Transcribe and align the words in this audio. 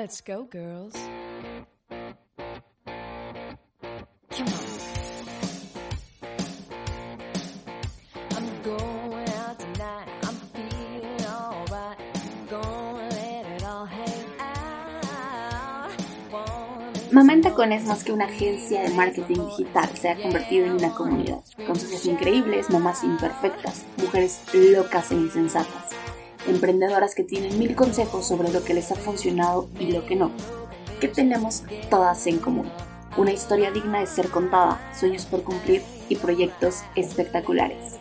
Let's 0.00 0.22
go, 0.22 0.44
girls. 0.44 0.94
Come 4.30 4.48
on. 4.48 4.64
I'm 8.30 8.62
going 8.62 9.28
out 9.28 9.58
tonight. 9.58 10.08
I'm 10.22 10.36
feeling 10.54 11.26
alright. 11.26 11.98
Gonna 12.48 13.08
let 13.10 13.44
it 13.44 13.62
all 13.62 13.84
hang 13.84 14.24
out. 14.40 15.90
Wanna 16.32 16.86
make 16.94 17.12
Mamá 17.12 17.32
en 17.34 17.42
some 17.42 17.42
Tacón 17.42 17.72
es 17.72 17.84
más 17.84 18.02
que 18.02 18.12
una 18.12 18.24
agencia 18.24 18.80
de 18.80 18.94
marketing 18.94 19.48
digital, 19.48 19.94
se 19.98 20.08
ha 20.08 20.16
convertido 20.16 20.64
en 20.64 20.72
una 20.76 20.94
comunidad, 20.94 21.42
con 21.66 21.78
socias 21.78 22.06
increíbles, 22.06 22.70
mamás 22.70 23.04
imperfectas, 23.04 23.84
mujeres 23.98 24.40
locas 24.54 25.12
e 25.12 25.16
insensatas, 25.16 25.90
emprendedoras 26.50 27.14
que 27.14 27.24
tienen 27.24 27.58
mil 27.58 27.74
consejos 27.74 28.26
sobre 28.26 28.50
lo 28.50 28.64
que 28.64 28.74
les 28.74 28.90
ha 28.90 28.96
funcionado 28.96 29.68
y 29.78 29.92
lo 29.92 30.04
que 30.04 30.16
no. 30.16 30.30
¿Qué 31.00 31.08
tenemos 31.08 31.62
todas 31.88 32.26
en 32.26 32.38
común? 32.38 32.70
Una 33.16 33.32
historia 33.32 33.70
digna 33.70 34.00
de 34.00 34.06
ser 34.06 34.28
contada, 34.28 34.80
sueños 34.98 35.24
por 35.24 35.42
cumplir 35.42 35.82
y 36.08 36.16
proyectos 36.16 36.82
espectaculares. 36.94 37.96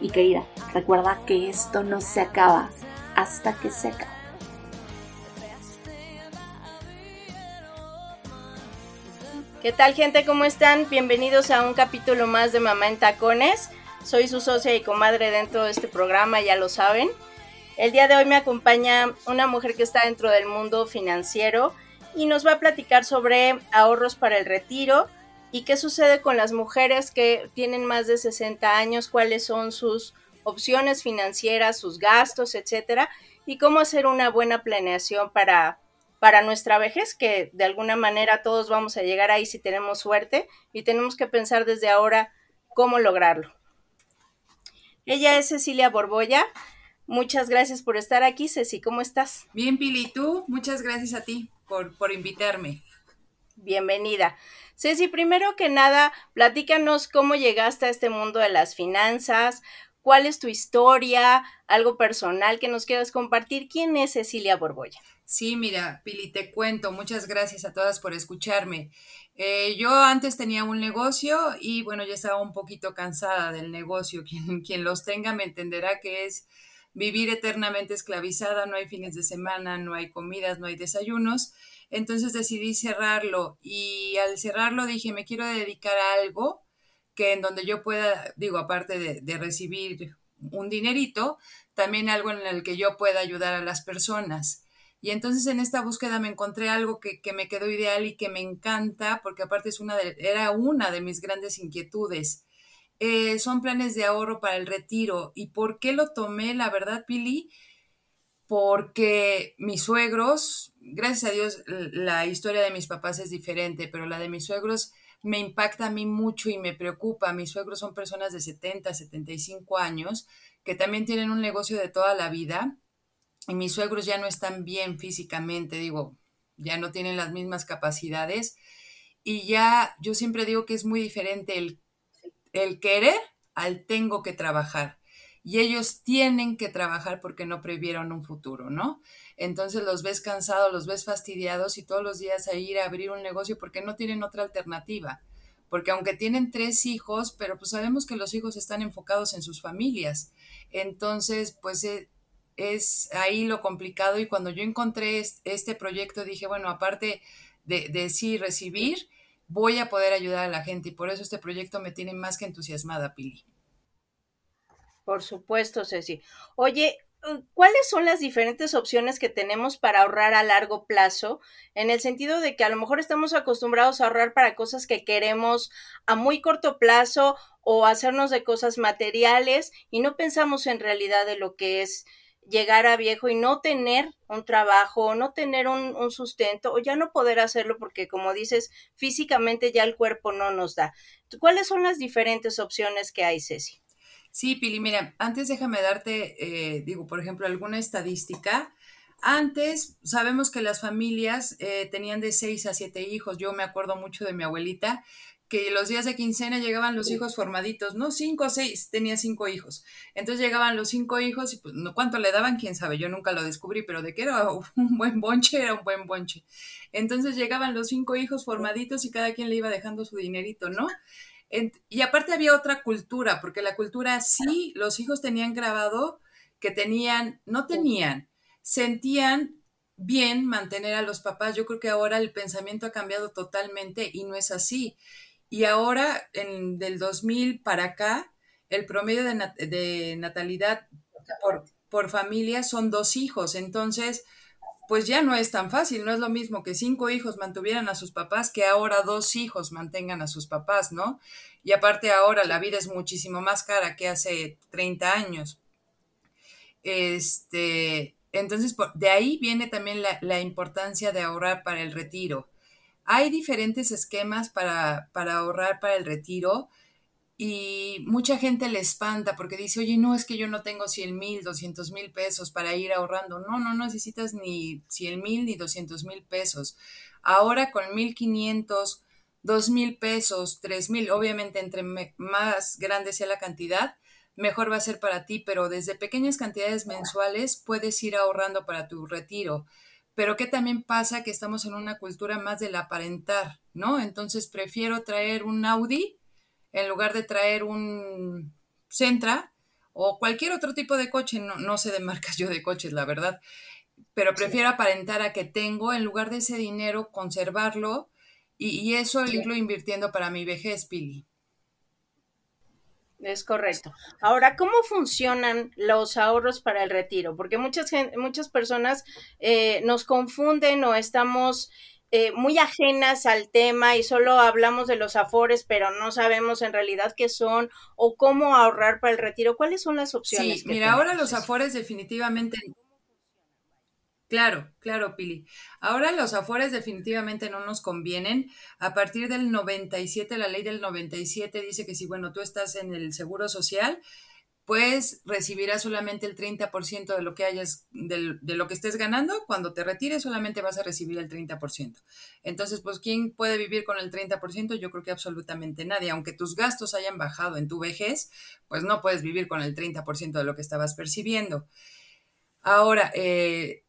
Y 0.00 0.10
querida, 0.10 0.44
recuerda 0.72 1.20
que 1.26 1.48
esto 1.48 1.82
no 1.82 2.00
se 2.00 2.20
acaba 2.20 2.70
hasta 3.16 3.54
que 3.54 3.70
se 3.70 3.88
acabe. 3.88 4.14
¿Qué 9.62 9.72
tal 9.72 9.94
gente? 9.94 10.26
¿Cómo 10.26 10.44
están? 10.44 10.86
Bienvenidos 10.90 11.50
a 11.50 11.66
un 11.66 11.72
capítulo 11.72 12.26
más 12.26 12.52
de 12.52 12.60
Mamá 12.60 12.88
en 12.88 12.98
Tacones. 12.98 13.70
Soy 14.04 14.28
su 14.28 14.42
socia 14.42 14.74
y 14.74 14.82
comadre 14.82 15.30
dentro 15.30 15.64
de 15.64 15.70
este 15.70 15.88
programa, 15.88 16.42
ya 16.42 16.54
lo 16.56 16.68
saben. 16.68 17.08
El 17.76 17.90
día 17.90 18.06
de 18.06 18.14
hoy 18.14 18.24
me 18.24 18.36
acompaña 18.36 19.14
una 19.26 19.48
mujer 19.48 19.74
que 19.74 19.82
está 19.82 20.04
dentro 20.04 20.30
del 20.30 20.46
mundo 20.46 20.86
financiero 20.86 21.74
y 22.14 22.26
nos 22.26 22.46
va 22.46 22.52
a 22.52 22.60
platicar 22.60 23.04
sobre 23.04 23.58
ahorros 23.72 24.14
para 24.14 24.38
el 24.38 24.46
retiro 24.46 25.08
y 25.50 25.64
qué 25.64 25.76
sucede 25.76 26.20
con 26.20 26.36
las 26.36 26.52
mujeres 26.52 27.10
que 27.10 27.50
tienen 27.54 27.84
más 27.84 28.06
de 28.06 28.16
60 28.16 28.76
años, 28.76 29.08
cuáles 29.08 29.44
son 29.44 29.72
sus 29.72 30.14
opciones 30.44 31.02
financieras, 31.02 31.78
sus 31.78 31.98
gastos, 31.98 32.54
etcétera, 32.54 33.08
y 33.44 33.58
cómo 33.58 33.80
hacer 33.80 34.06
una 34.06 34.30
buena 34.30 34.62
planeación 34.62 35.30
para 35.30 35.80
para 36.20 36.40
nuestra 36.40 36.78
vejez, 36.78 37.14
que 37.14 37.50
de 37.52 37.64
alguna 37.64 37.96
manera 37.96 38.40
todos 38.42 38.70
vamos 38.70 38.96
a 38.96 39.02
llegar 39.02 39.30
ahí 39.30 39.44
si 39.44 39.58
tenemos 39.58 39.98
suerte 39.98 40.48
y 40.72 40.82
tenemos 40.82 41.16
que 41.16 41.26
pensar 41.26 41.66
desde 41.66 41.90
ahora 41.90 42.32
cómo 42.68 42.98
lograrlo. 42.98 43.52
Ella 45.04 45.36
es 45.36 45.48
Cecilia 45.48 45.90
Borbolla. 45.90 46.46
Muchas 47.06 47.48
gracias 47.48 47.82
por 47.82 47.96
estar 47.96 48.22
aquí, 48.22 48.48
Ceci. 48.48 48.80
¿Cómo 48.80 49.00
estás? 49.00 49.46
Bien, 49.52 49.76
Pili, 49.78 50.10
tú, 50.12 50.44
muchas 50.48 50.82
gracias 50.82 51.14
a 51.14 51.24
ti 51.24 51.50
por, 51.68 51.96
por 51.96 52.12
invitarme. 52.12 52.82
Bienvenida. 53.56 54.36
Ceci, 54.74 55.08
primero 55.08 55.54
que 55.56 55.68
nada, 55.68 56.12
platícanos 56.32 57.08
cómo 57.08 57.34
llegaste 57.34 57.86
a 57.86 57.90
este 57.90 58.10
mundo 58.10 58.40
de 58.40 58.48
las 58.48 58.74
finanzas, 58.74 59.62
cuál 60.02 60.26
es 60.26 60.38
tu 60.38 60.48
historia, 60.48 61.44
algo 61.66 61.96
personal 61.96 62.58
que 62.58 62.68
nos 62.68 62.86
quieras 62.86 63.12
compartir. 63.12 63.68
¿Quién 63.68 63.96
es 63.96 64.12
Cecilia 64.12 64.56
Borbolla? 64.56 65.00
Sí, 65.24 65.56
mira, 65.56 66.02
Pili, 66.04 66.30
te 66.30 66.50
cuento, 66.50 66.92
muchas 66.92 67.26
gracias 67.26 67.64
a 67.64 67.72
todas 67.72 68.00
por 68.00 68.12
escucharme. 68.12 68.90
Eh, 69.36 69.74
yo 69.76 69.90
antes 69.90 70.36
tenía 70.36 70.64
un 70.64 70.78
negocio 70.78 71.38
y 71.60 71.82
bueno, 71.82 72.04
ya 72.04 72.14
estaba 72.14 72.40
un 72.40 72.52
poquito 72.52 72.94
cansada 72.94 73.52
del 73.52 73.70
negocio. 73.70 74.22
Quien, 74.28 74.62
quien 74.62 74.84
los 74.84 75.04
tenga 75.04 75.32
me 75.32 75.44
entenderá 75.44 76.00
que 76.00 76.26
es 76.26 76.46
vivir 76.94 77.28
eternamente 77.28 77.92
esclavizada, 77.92 78.66
no 78.66 78.76
hay 78.76 78.88
fines 78.88 79.14
de 79.14 79.22
semana, 79.22 79.76
no 79.78 79.94
hay 79.94 80.08
comidas, 80.10 80.58
no 80.58 80.66
hay 80.66 80.76
desayunos. 80.76 81.52
Entonces 81.90 82.32
decidí 82.32 82.74
cerrarlo 82.74 83.58
y 83.60 84.16
al 84.16 84.38
cerrarlo 84.38 84.86
dije, 84.86 85.12
me 85.12 85.24
quiero 85.24 85.44
dedicar 85.46 85.96
a 85.96 86.22
algo 86.22 86.62
que 87.14 87.32
en 87.32 87.42
donde 87.42 87.64
yo 87.64 87.82
pueda, 87.82 88.32
digo, 88.36 88.58
aparte 88.58 88.98
de, 88.98 89.38
recibir 89.38 90.16
un 90.50 90.68
dinerito, 90.68 91.36
también 91.74 92.08
algo 92.08 92.30
en 92.30 92.46
el 92.46 92.62
que 92.62 92.76
yo 92.76 92.96
pueda 92.96 93.20
ayudar 93.20 93.54
a 93.54 93.64
las 93.64 93.84
personas. 93.84 94.64
Y 95.00 95.10
entonces 95.10 95.46
en 95.46 95.60
esta 95.60 95.82
búsqueda 95.82 96.18
me 96.18 96.28
encontré 96.28 96.70
algo 96.70 96.98
que, 96.98 97.20
que, 97.20 97.32
me 97.32 97.46
quedó 97.46 97.70
ideal 97.70 98.06
y 98.06 98.16
que 98.16 98.28
me 98.28 98.40
encanta, 98.40 99.20
porque 99.22 99.42
aparte 99.42 99.68
es 99.68 99.78
una 99.78 99.98
era 99.98 100.50
una 100.50 100.90
de 100.90 101.02
mis 101.02 101.20
grandes 101.20 101.58
inquietudes. 101.58 102.44
Eh, 103.06 103.38
son 103.38 103.60
planes 103.60 103.94
de 103.94 104.06
ahorro 104.06 104.40
para 104.40 104.56
el 104.56 104.66
retiro. 104.66 105.32
¿Y 105.34 105.48
por 105.48 105.78
qué 105.78 105.92
lo 105.92 106.14
tomé? 106.14 106.54
La 106.54 106.70
verdad, 106.70 107.04
Pili, 107.06 107.50
porque 108.46 109.54
mis 109.58 109.82
suegros, 109.82 110.72
gracias 110.80 111.30
a 111.30 111.34
Dios, 111.34 111.62
la 111.66 112.24
historia 112.24 112.62
de 112.62 112.70
mis 112.70 112.86
papás 112.86 113.18
es 113.18 113.28
diferente, 113.28 113.88
pero 113.88 114.06
la 114.06 114.18
de 114.18 114.30
mis 114.30 114.46
suegros 114.46 114.92
me 115.20 115.38
impacta 115.38 115.88
a 115.88 115.90
mí 115.90 116.06
mucho 116.06 116.48
y 116.48 116.56
me 116.56 116.72
preocupa. 116.72 117.34
Mis 117.34 117.50
suegros 117.50 117.80
son 117.80 117.92
personas 117.92 118.32
de 118.32 118.40
70, 118.40 118.94
75 118.94 119.76
años 119.76 120.26
que 120.62 120.74
también 120.74 121.04
tienen 121.04 121.30
un 121.30 121.42
negocio 121.42 121.76
de 121.76 121.90
toda 121.90 122.14
la 122.14 122.30
vida 122.30 122.78
y 123.48 123.54
mis 123.54 123.74
suegros 123.74 124.06
ya 124.06 124.16
no 124.16 124.26
están 124.26 124.64
bien 124.64 124.98
físicamente, 124.98 125.76
digo, 125.76 126.16
ya 126.56 126.78
no 126.78 126.90
tienen 126.90 127.18
las 127.18 127.32
mismas 127.32 127.66
capacidades 127.66 128.56
y 129.22 129.46
ya 129.46 129.94
yo 130.00 130.14
siempre 130.14 130.46
digo 130.46 130.64
que 130.64 130.72
es 130.72 130.86
muy 130.86 131.02
diferente 131.02 131.58
el, 131.58 131.83
el 132.54 132.80
querer 132.80 133.20
al 133.54 133.84
tengo 133.84 134.22
que 134.22 134.32
trabajar. 134.32 134.98
Y 135.42 135.60
ellos 135.60 136.02
tienen 136.02 136.56
que 136.56 136.70
trabajar 136.70 137.20
porque 137.20 137.44
no 137.44 137.60
previeron 137.60 138.12
un 138.12 138.24
futuro, 138.24 138.70
¿no? 138.70 139.02
Entonces 139.36 139.84
los 139.84 140.02
ves 140.02 140.22
cansados, 140.22 140.72
los 140.72 140.86
ves 140.86 141.04
fastidiados 141.04 141.76
y 141.76 141.82
todos 141.82 142.02
los 142.02 142.18
días 142.18 142.48
a 142.48 142.54
ir 142.54 142.78
a 142.78 142.86
abrir 142.86 143.10
un 143.10 143.22
negocio 143.22 143.58
porque 143.58 143.82
no 143.82 143.94
tienen 143.94 144.22
otra 144.22 144.42
alternativa. 144.42 145.20
Porque 145.68 145.90
aunque 145.90 146.14
tienen 146.14 146.50
tres 146.50 146.86
hijos, 146.86 147.32
pero 147.32 147.58
pues 147.58 147.72
sabemos 147.72 148.06
que 148.06 148.16
los 148.16 148.32
hijos 148.32 148.56
están 148.56 148.80
enfocados 148.80 149.34
en 149.34 149.42
sus 149.42 149.60
familias. 149.60 150.32
Entonces, 150.70 151.58
pues 151.60 151.84
es 152.56 153.10
ahí 153.12 153.44
lo 153.44 153.60
complicado 153.60 154.18
y 154.18 154.26
cuando 154.26 154.50
yo 154.50 154.62
encontré 154.62 155.22
este 155.44 155.74
proyecto 155.74 156.24
dije, 156.24 156.46
bueno, 156.46 156.70
aparte 156.70 157.20
de, 157.64 158.08
sí 158.10 158.38
recibir, 158.38 159.08
voy 159.48 159.78
a 159.78 159.88
poder 159.88 160.12
ayudar 160.12 160.44
a 160.44 160.48
la 160.48 160.62
gente 160.62 160.90
y 160.90 160.92
por 160.92 161.10
eso 161.10 161.22
este 161.22 161.38
proyecto 161.38 161.80
me 161.80 161.92
tiene 161.92 162.14
más 162.14 162.38
que 162.38 162.46
entusiasmada, 162.46 163.14
Pili. 163.14 163.44
Por 165.04 165.22
supuesto, 165.22 165.84
Ceci. 165.84 166.22
Oye, 166.56 166.98
¿cuáles 167.54 167.88
son 167.88 168.04
las 168.04 168.20
diferentes 168.20 168.74
opciones 168.74 169.18
que 169.18 169.28
tenemos 169.28 169.76
para 169.76 170.02
ahorrar 170.02 170.34
a 170.34 170.42
largo 170.42 170.86
plazo? 170.86 171.40
En 171.74 171.90
el 171.90 172.00
sentido 172.00 172.40
de 172.40 172.56
que 172.56 172.64
a 172.64 172.68
lo 172.68 172.76
mejor 172.76 173.00
estamos 173.00 173.34
acostumbrados 173.34 174.00
a 174.00 174.04
ahorrar 174.04 174.32
para 174.32 174.54
cosas 174.54 174.86
que 174.86 175.04
queremos 175.04 175.70
a 176.06 176.16
muy 176.16 176.40
corto 176.40 176.78
plazo 176.78 177.36
o 177.60 177.86
hacernos 177.86 178.30
de 178.30 178.44
cosas 178.44 178.78
materiales 178.78 179.72
y 179.90 180.00
no 180.00 180.16
pensamos 180.16 180.66
en 180.66 180.80
realidad 180.80 181.26
de 181.26 181.36
lo 181.36 181.56
que 181.56 181.82
es 181.82 182.06
llegar 182.48 182.86
a 182.86 182.96
viejo 182.96 183.28
y 183.28 183.34
no 183.34 183.60
tener 183.60 184.10
un 184.28 184.44
trabajo, 184.44 185.14
no 185.14 185.32
tener 185.32 185.68
un, 185.68 185.96
un, 185.96 186.10
sustento 186.10 186.72
o 186.72 186.78
ya 186.78 186.96
no 186.96 187.12
poder 187.12 187.40
hacerlo 187.40 187.76
porque 187.78 188.08
como 188.08 188.32
dices, 188.32 188.70
físicamente 188.94 189.72
ya 189.72 189.84
el 189.84 189.96
cuerpo 189.96 190.32
no 190.32 190.50
nos 190.50 190.74
da. 190.74 190.92
¿Cuáles 191.38 191.68
son 191.68 191.82
las 191.82 191.98
diferentes 191.98 192.58
opciones 192.58 193.12
que 193.12 193.24
hay, 193.24 193.40
Ceci? 193.40 193.80
Sí, 194.30 194.56
Pili, 194.56 194.80
mira, 194.80 195.14
antes 195.18 195.46
déjame 195.46 195.80
darte, 195.80 196.34
eh, 196.44 196.82
digo, 196.84 197.06
por 197.06 197.20
ejemplo, 197.20 197.46
alguna 197.46 197.78
estadística. 197.78 198.74
Antes 199.22 199.96
sabemos 200.02 200.50
que 200.50 200.60
las 200.60 200.80
familias 200.80 201.56
eh, 201.60 201.88
tenían 201.90 202.20
de 202.20 202.32
seis 202.32 202.66
a 202.66 202.74
siete 202.74 203.02
hijos. 203.02 203.38
Yo 203.38 203.52
me 203.52 203.62
acuerdo 203.62 203.94
mucho 203.94 204.24
de 204.24 204.32
mi 204.32 204.42
abuelita 204.42 205.04
que 205.54 205.70
los 205.70 205.86
días 205.86 206.04
de 206.04 206.16
quincena 206.16 206.58
llegaban 206.58 206.96
los 206.96 207.12
hijos 207.12 207.36
formaditos, 207.36 207.94
¿no? 207.94 208.10
Cinco 208.10 208.46
o 208.46 208.50
seis, 208.50 208.90
tenía 208.90 209.16
cinco 209.16 209.46
hijos. 209.46 209.84
Entonces 210.12 210.44
llegaban 210.44 210.74
los 210.74 210.88
cinco 210.88 211.20
hijos 211.20 211.52
y 211.52 211.58
pues, 211.58 211.74
no 211.74 211.94
cuánto 211.94 212.18
le 212.18 212.32
daban, 212.32 212.56
quién 212.56 212.74
sabe, 212.74 212.98
yo 212.98 213.08
nunca 213.08 213.30
lo 213.30 213.44
descubrí, 213.44 213.82
pero 213.82 214.02
de 214.02 214.14
que 214.14 214.22
era 214.22 214.48
un 214.74 214.98
buen 214.98 215.20
bonche, 215.20 215.62
era 215.62 215.74
un 215.74 215.84
buen 215.84 216.08
bonche. 216.08 216.44
Entonces 216.90 217.36
llegaban 217.36 217.72
los 217.72 217.86
cinco 217.86 218.16
hijos 218.16 218.44
formaditos 218.44 219.04
y 219.04 219.12
cada 219.12 219.32
quien 219.32 219.48
le 219.48 219.54
iba 219.54 219.68
dejando 219.68 220.04
su 220.04 220.16
dinerito, 220.16 220.70
¿no? 220.70 220.88
Y 221.88 222.00
aparte 222.00 222.32
había 222.32 222.56
otra 222.56 222.82
cultura, 222.82 223.40
porque 223.40 223.62
la 223.62 223.76
cultura 223.76 224.20
sí, 224.22 224.72
los 224.74 224.98
hijos 224.98 225.20
tenían 225.20 225.54
grabado 225.54 226.20
que 226.58 226.72
tenían, 226.72 227.40
no 227.46 227.68
tenían, 227.68 228.28
sentían 228.60 229.62
bien 229.94 230.46
mantener 230.46 230.94
a 230.94 231.02
los 231.02 231.20
papás. 231.20 231.54
Yo 231.54 231.64
creo 231.64 231.78
que 231.78 231.90
ahora 231.90 232.18
el 232.18 232.32
pensamiento 232.32 232.86
ha 232.86 232.90
cambiado 232.90 233.30
totalmente 233.30 234.10
y 234.12 234.24
no 234.24 234.34
es 234.34 234.50
así. 234.50 234.96
Y 235.54 235.66
ahora, 235.66 236.28
en, 236.32 236.78
del 236.78 236.98
2000 236.98 237.60
para 237.60 237.84
acá, 237.84 238.32
el 238.70 238.86
promedio 238.86 239.22
de, 239.22 239.36
nat 239.36 239.56
de 239.56 240.16
natalidad 240.16 240.88
por, 241.90 242.10
familia 242.10 242.64
son 242.64 242.90
dos 242.90 243.16
hijos. 243.16 243.54
Entonces, 243.54 244.24
pues 244.88 245.06
ya 245.06 245.22
no 245.22 245.32
es 245.36 245.52
tan 245.52 245.70
fácil, 245.70 246.04
no 246.04 246.12
es 246.12 246.18
lo 246.18 246.28
mismo 246.28 246.64
que 246.64 246.74
cinco 246.74 247.08
hijos 247.08 247.36
mantuvieran 247.36 247.88
a 247.88 247.94
sus 247.94 248.10
papás 248.10 248.50
que 248.50 248.66
ahora 248.66 249.02
dos 249.02 249.36
hijos 249.36 249.70
mantengan 249.70 250.22
a 250.22 250.26
sus 250.26 250.48
papás, 250.48 250.90
¿no? 250.90 251.20
Y 251.62 251.70
aparte 251.70 252.10
ahora 252.10 252.42
la 252.42 252.58
vida 252.58 252.76
es 252.76 252.88
muchísimo 252.88 253.40
más 253.40 253.62
cara 253.62 253.94
que 253.94 254.08
hace 254.08 254.58
30 254.70 255.12
años. 255.12 255.60
Este, 256.82 258.16
entonces, 258.32 258.74
de 258.94 259.08
ahí 259.08 259.38
viene 259.40 259.68
también 259.68 260.02
la, 260.02 260.40
importancia 260.40 261.12
de 261.12 261.22
ahorrar 261.22 261.62
para 261.62 261.80
el 261.80 261.92
retiro. 261.92 262.48
Hay 263.04 263.30
diferentes 263.30 263.90
esquemas 263.90 264.50
para, 264.50 265.10
para 265.12 265.38
ahorrar 265.38 265.80
para 265.80 265.96
el 265.96 266.04
retiro 266.04 266.68
y 267.36 268.04
mucha 268.06 268.38
gente 268.38 268.68
le 268.68 268.78
espanta 268.78 269.34
porque 269.34 269.56
dice, 269.56 269.80
oye, 269.80 269.96
no, 269.98 270.14
es 270.14 270.24
que 270.24 270.36
yo 270.36 270.46
no 270.46 270.62
tengo 270.62 270.86
100 270.86 271.18
mil, 271.18 271.42
200 271.42 271.90
mil 271.90 272.12
pesos 272.12 272.50
para 272.50 272.76
ir 272.76 272.92
ahorrando. 272.92 273.40
No, 273.40 273.58
no 273.58 273.74
necesitas 273.74 274.34
ni 274.34 274.82
100 274.88 275.20
mil 275.20 275.44
ni 275.44 275.56
200 275.56 276.04
mil 276.04 276.24
pesos. 276.24 276.76
Ahora 277.22 277.72
con 277.72 277.94
1500, 277.94 279.02
2 279.42 279.70
mil 279.70 279.98
pesos, 279.98 280.60
3 280.60 280.90
mil, 280.90 281.10
obviamente 281.10 281.58
entre 281.58 281.82
más 281.82 282.78
grande 282.78 283.12
sea 283.12 283.26
la 283.26 283.38
cantidad, 283.38 283.96
mejor 284.36 284.70
va 284.70 284.76
a 284.76 284.80
ser 284.80 285.00
para 285.00 285.26
ti, 285.26 285.40
pero 285.40 285.68
desde 285.68 285.96
pequeñas 285.96 286.36
cantidades 286.36 286.86
mensuales 286.86 287.56
puedes 287.56 288.02
ir 288.02 288.16
ahorrando 288.16 288.64
para 288.64 288.88
tu 288.88 289.06
retiro. 289.06 289.66
Pero 290.14 290.36
¿qué 290.36 290.46
también 290.46 290.82
pasa? 290.82 291.22
Que 291.22 291.30
estamos 291.30 291.64
en 291.64 291.74
una 291.74 291.98
cultura 291.98 292.38
más 292.38 292.60
del 292.60 292.76
aparentar, 292.76 293.60
¿no? 293.72 294.00
Entonces 294.00 294.46
prefiero 294.46 295.02
traer 295.02 295.42
un 295.44 295.64
Audi 295.64 296.18
en 296.72 296.88
lugar 296.88 297.12
de 297.12 297.22
traer 297.22 297.64
un 297.64 298.54
Centra 298.88 299.52
o 299.92 300.18
cualquier 300.18 300.52
otro 300.52 300.74
tipo 300.74 300.96
de 300.96 301.08
coche, 301.08 301.40
no, 301.40 301.78
sé 301.78 301.90
de 301.92 302.00
marcas 302.00 302.36
yo 302.36 302.48
de 302.48 302.62
coches, 302.62 302.92
la 302.92 303.04
verdad, 303.04 303.40
pero 304.12 304.34
prefiero 304.34 304.68
aparentar 304.68 305.22
a 305.22 305.32
que 305.32 305.44
tengo 305.44 305.92
en 305.92 306.04
lugar 306.04 306.30
de 306.30 306.38
ese 306.38 306.56
dinero, 306.56 307.10
conservarlo 307.10 308.10
y, 308.56 308.94
eso 308.94 309.24
irlo 309.26 309.54
invirtiendo 309.54 310.12
para 310.12 310.30
mi 310.30 310.44
vejez, 310.44 310.86
Pili. 310.86 311.26
Es 313.24 313.42
correcto. 313.42 313.92
Ahora, 314.20 314.54
¿cómo 314.54 314.72
funcionan 314.86 315.72
los 315.76 316.18
ahorros 316.18 316.60
para 316.60 316.84
el 316.84 316.90
retiro? 316.90 317.36
Porque 317.36 317.56
muchas, 317.56 317.90
muchas 318.16 318.50
personas 318.50 319.04
eh, 319.40 319.80
nos 319.84 320.04
confunden 320.04 320.84
o 320.84 320.94
estamos 320.94 321.70
eh, 322.10 322.32
muy 322.32 322.58
ajenas 322.58 323.24
al 323.24 323.48
tema 323.48 323.96
y 323.96 324.02
solo 324.02 324.38
hablamos 324.38 324.86
de 324.86 324.96
los 324.96 325.16
afores, 325.16 325.64
pero 325.64 325.90
no 325.90 326.12
sabemos 326.12 326.60
en 326.60 326.74
realidad 326.74 327.14
qué 327.16 327.30
son 327.30 327.70
o 327.96 328.14
cómo 328.14 328.54
ahorrar 328.54 329.00
para 329.00 329.12
el 329.12 329.18
retiro. 329.18 329.56
¿Cuáles 329.56 329.82
son 329.82 329.96
las 329.96 330.14
opciones? 330.14 330.60
Sí, 330.60 330.68
mira, 330.68 330.92
ahora 330.92 331.14
los 331.14 331.32
afores 331.32 331.72
definitivamente... 331.72 332.58
Claro, 334.34 334.68
claro, 334.80 335.14
Pili. 335.14 335.46
Ahora 335.80 336.10
los 336.10 336.34
afores 336.34 336.72
definitivamente 336.72 337.50
no 337.50 337.64
nos 337.64 337.80
convienen. 337.80 338.50
A 338.80 338.92
partir 338.92 339.28
del 339.28 339.52
97, 339.52 340.38
la 340.38 340.48
ley 340.48 340.64
del 340.64 340.80
97 340.80 341.62
dice 341.62 341.86
que 341.86 341.94
si, 341.94 342.06
bueno, 342.06 342.32
tú 342.32 342.40
estás 342.40 342.74
en 342.74 342.92
el 342.92 343.12
seguro 343.12 343.48
social, 343.48 344.00
pues 344.64 345.20
recibirás 345.24 345.82
solamente 345.82 346.26
el 346.26 346.34
30% 346.34 347.14
de 347.14 347.22
lo 347.22 347.36
que 347.36 347.44
hayas, 347.44 347.86
de, 347.92 348.40
lo 348.42 348.66
que 348.66 348.74
estés 348.74 348.96
ganando. 348.96 349.44
Cuando 349.46 349.72
te 349.72 349.84
retires 349.84 350.24
solamente 350.24 350.62
vas 350.62 350.78
a 350.78 350.82
recibir 350.82 351.18
el 351.18 351.28
30%. 351.28 352.02
Entonces, 352.42 352.80
pues, 352.80 352.98
¿quién 352.98 353.30
puede 353.36 353.56
vivir 353.56 353.84
con 353.84 353.98
el 353.98 354.10
30%? 354.10 354.74
Yo 354.74 354.90
creo 354.90 355.04
que 355.04 355.12
absolutamente 355.12 355.84
nadie. 355.84 356.10
Aunque 356.10 356.32
tus 356.32 356.56
gastos 356.56 356.94
hayan 356.94 357.18
bajado 357.18 357.56
en 357.56 357.68
tu 357.68 357.78
vejez, 357.78 358.32
pues 358.66 358.82
no 358.82 359.00
puedes 359.00 359.22
vivir 359.22 359.46
con 359.46 359.62
el 359.62 359.76
30% 359.76 360.32
de 360.32 360.44
lo 360.44 360.56
que 360.56 360.62
estabas 360.62 360.94
percibiendo. 360.96 361.68
Ahora, 362.62 363.12
eh, 363.14 363.83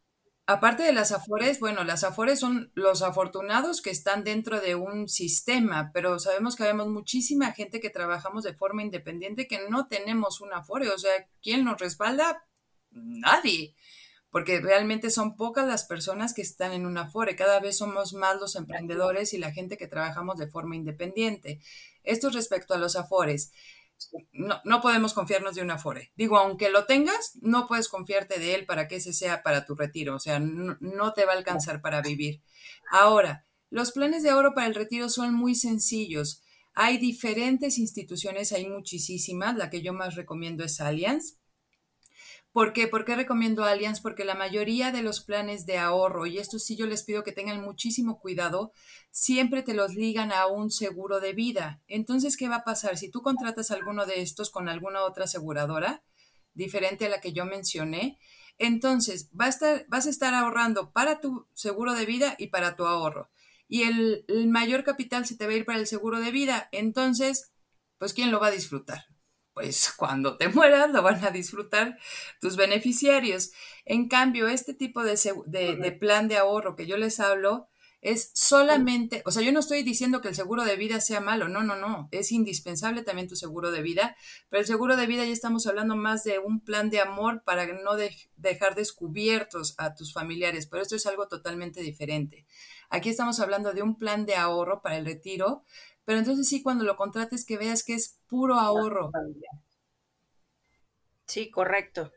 Aparte 0.48 0.84
de 0.84 0.94
las 0.94 1.12
afores, 1.12 1.60
bueno, 1.60 1.84
las 1.84 2.04
afores 2.04 2.40
son 2.40 2.72
los 2.76 3.02
afortunados 3.02 3.82
que 3.82 3.90
están 3.90 4.24
dentro 4.24 4.62
de 4.62 4.76
un 4.76 5.10
sistema, 5.10 5.90
pero 5.92 6.20
sabemos 6.20 6.56
que 6.56 6.64
vemos 6.64 6.88
muchísima 6.88 7.52
gente 7.52 7.80
que 7.80 7.90
trabajamos 7.90 8.44
de 8.44 8.54
forma 8.54 8.84
independiente 8.84 9.48
que 9.48 9.68
no 9.70 9.88
tenemos 9.88 10.42
un 10.42 10.54
afore, 10.54 10.90
o 10.90 11.00
sea, 11.00 11.28
¿quién 11.42 11.64
nos 11.66 11.80
respalda? 11.80 12.46
Nadie, 12.92 13.74
porque 14.30 14.60
realmente 14.62 15.10
son 15.10 15.36
pocas 15.36 15.68
las 15.68 15.86
personas 15.86 16.36
que 16.36 16.44
están 16.44 16.74
en 16.74 16.86
un 16.86 17.00
afore, 17.00 17.36
cada 17.36 17.60
vez 17.60 17.78
somos 17.80 18.14
más 18.14 18.40
los 18.40 18.56
emprendedores 18.56 19.34
y 19.34 19.40
la 19.40 19.52
gente 19.52 19.78
que 19.78 19.88
trabajamos 19.88 20.38
de 20.38 20.46
forma 20.46 20.76
independiente. 20.76 21.60
Esto 22.04 22.30
respecto 22.30 22.76
a 22.76 22.78
los 22.78 22.96
afores 22.96 23.52
no, 24.32 24.62
no 24.64 24.82
podemos 24.82 25.14
confiarnos 25.14 25.56
de 25.56 25.62
un 25.62 25.72
Afore. 25.72 26.12
Digo, 26.16 26.38
aunque 26.38 26.70
lo 26.70 26.86
tengas, 26.86 27.38
no 27.42 27.68
puedes 27.68 27.90
confiarte 27.90 28.40
de 28.40 28.56
él 28.56 28.66
para 28.66 28.88
que 28.88 28.98
ese 28.98 29.14
sea 29.14 29.44
para 29.44 29.66
tu 29.66 29.76
retiro, 29.76 30.16
o 30.16 30.20
sea, 30.20 30.40
no, 30.40 31.14
te 31.14 31.26
va 31.26 31.34
a 31.34 31.38
alcanzar 31.38 31.82
para 31.82 32.02
vivir. 32.02 32.42
Ahora, 32.92 33.46
los 33.70 33.92
planes 33.92 34.24
de 34.24 34.30
ahorro 34.30 34.54
para 34.54 34.68
el 34.68 34.76
retiro 34.76 35.10
son 35.10 35.34
muy 35.34 35.56
sencillos. 35.56 36.44
Hay 36.74 36.98
diferentes 36.98 37.78
instituciones, 37.78 38.52
hay 38.52 38.68
muchísimas, 38.68 39.56
la 39.56 39.70
que 39.70 39.82
yo 39.82 39.94
más 39.94 40.16
recomiendo 40.16 40.64
es 40.64 40.82
Allianz. 40.82 41.38
¿Por 42.56 42.72
qué? 42.72 42.88
¿Por 42.88 43.04
qué 43.04 43.18
recomiendo 43.18 43.66
Allianz? 43.66 44.00
Porque 44.00 44.24
la 44.24 44.34
mayoría 44.34 44.94
de 44.94 45.02
los 45.02 45.20
planes 45.20 45.66
de 45.66 45.78
ahorro, 45.78 46.26
y 46.26 46.38
esto 46.38 46.58
sí 46.58 46.78
yo 46.78 46.88
les 46.88 47.04
pido 47.04 47.22
que 47.22 47.34
tengan 47.34 47.62
muchísimo 47.62 48.18
cuidado, 48.18 48.72
siempre 49.12 49.62
te 49.62 49.74
los 49.74 49.94
ligan 49.94 50.32
a 50.32 50.48
un 50.48 50.72
seguro 50.72 51.20
de 51.20 51.34
vida. 51.34 51.82
Entonces, 51.90 52.38
¿qué 52.38 52.48
va 52.48 52.56
a 52.56 52.64
pasar? 52.64 52.98
Si 52.98 53.12
tú 53.12 53.22
contratas 53.22 53.72
alguno 53.72 54.06
de 54.06 54.22
estos 54.22 54.52
con 54.52 54.70
alguna 54.70 55.04
otra 55.04 55.26
aseguradora, 55.26 56.02
diferente 56.54 57.08
a 57.08 57.10
la 57.10 57.20
que 57.20 57.34
yo 57.34 57.46
mencioné, 57.46 58.18
entonces 58.58 59.28
vas 59.34 59.48
a 59.48 59.50
estar, 59.50 59.86
vas 59.90 60.06
a 60.08 60.12
estar 60.12 60.34
ahorrando 60.34 60.94
para 60.94 61.20
tu 61.20 61.46
seguro 61.56 61.94
de 61.94 62.06
vida 62.06 62.36
y 62.38 62.48
para 62.48 62.78
tu 62.78 62.86
ahorro. 62.86 63.30
Y 63.68 63.82
el, 63.82 64.24
el 64.30 64.48
mayor 64.48 64.86
capital 64.86 65.26
se 65.26 65.36
te 65.36 65.46
va 65.46 65.52
a 65.52 65.58
ir 65.58 65.66
para 65.66 65.80
el 65.80 65.88
seguro 65.88 66.22
de 66.22 66.32
vida. 66.32 66.70
Entonces, 66.72 67.52
pues 67.98 68.14
¿quién 68.14 68.32
lo 68.32 68.40
va 68.40 68.48
a 68.48 68.52
disfrutar? 68.52 69.15
Pues 69.56 69.94
cuando 69.98 70.38
te 70.38 70.50
mueras 70.50 70.92
lo 70.92 71.02
van 71.02 71.24
a 71.26 71.32
disfrutar 71.32 71.98
tus 72.40 72.58
beneficiarios. 72.58 73.52
En 73.86 74.08
cambio, 74.08 74.48
este 74.48 74.76
tipo 74.76 75.02
de, 75.04 75.98
plan 76.00 76.28
de 76.28 76.38
ahorro 76.38 76.76
que 76.76 76.86
yo 76.86 76.98
les 76.98 77.20
hablo 77.20 77.70
es 78.02 78.30
solamente, 78.36 79.24
o 79.26 79.32
sea, 79.32 79.42
yo 79.42 79.52
no 79.52 79.62
estoy 79.62 79.82
diciendo 79.82 80.22
que 80.22 80.28
el 80.28 80.36
seguro 80.36 80.64
de 80.64 80.76
vida 80.76 81.02
sea 81.02 81.22
malo, 81.22 81.48
no, 81.48 81.64
no, 81.64 81.76
no, 81.76 82.08
es 82.12 82.32
indispensable 82.32 83.02
también 83.02 83.28
tu 83.28 83.36
seguro 83.36 83.72
de 83.72 83.82
vida, 83.82 84.16
pero 84.50 84.62
el 84.62 84.68
seguro 84.68 84.96
de 84.96 85.08
vida 85.08 85.26
ya 85.26 85.32
estamos 85.32 85.66
hablando 85.66 85.96
más 85.96 86.24
de 86.24 86.38
un 86.38 86.60
plan 86.60 86.92
de 86.92 87.00
amor 87.00 87.42
para 87.44 87.66
no 87.66 87.96
dejar 88.36 88.76
descubiertos 88.76 89.74
a 89.80 89.96
tus 89.96 90.14
familiares, 90.14 90.68
pero 90.68 90.84
esto 90.84 90.96
es 90.96 91.08
algo 91.08 91.28
totalmente 91.28 91.82
diferente. 91.82 92.46
Aquí 92.90 93.10
estamos 93.10 93.40
hablando 93.40 93.74
de 93.74 93.82
un 93.82 93.98
plan 93.98 94.28
de 94.28 94.36
ahorro 94.36 94.84
para 94.84 94.98
el 94.98 95.06
retiro, 95.06 95.64
pero 96.06 96.20
entonces 96.20 96.48
sí, 96.48 96.62
cuando 96.62 96.84
lo 96.84 96.96
contrates, 96.96 97.46
que 97.46 97.58
veas 97.58 97.84
que 97.84 97.96
es 97.96 98.20
puro 98.28 98.56
ahorro. 98.56 99.12
Sí, 101.28 101.50
correcto. 101.50 102.12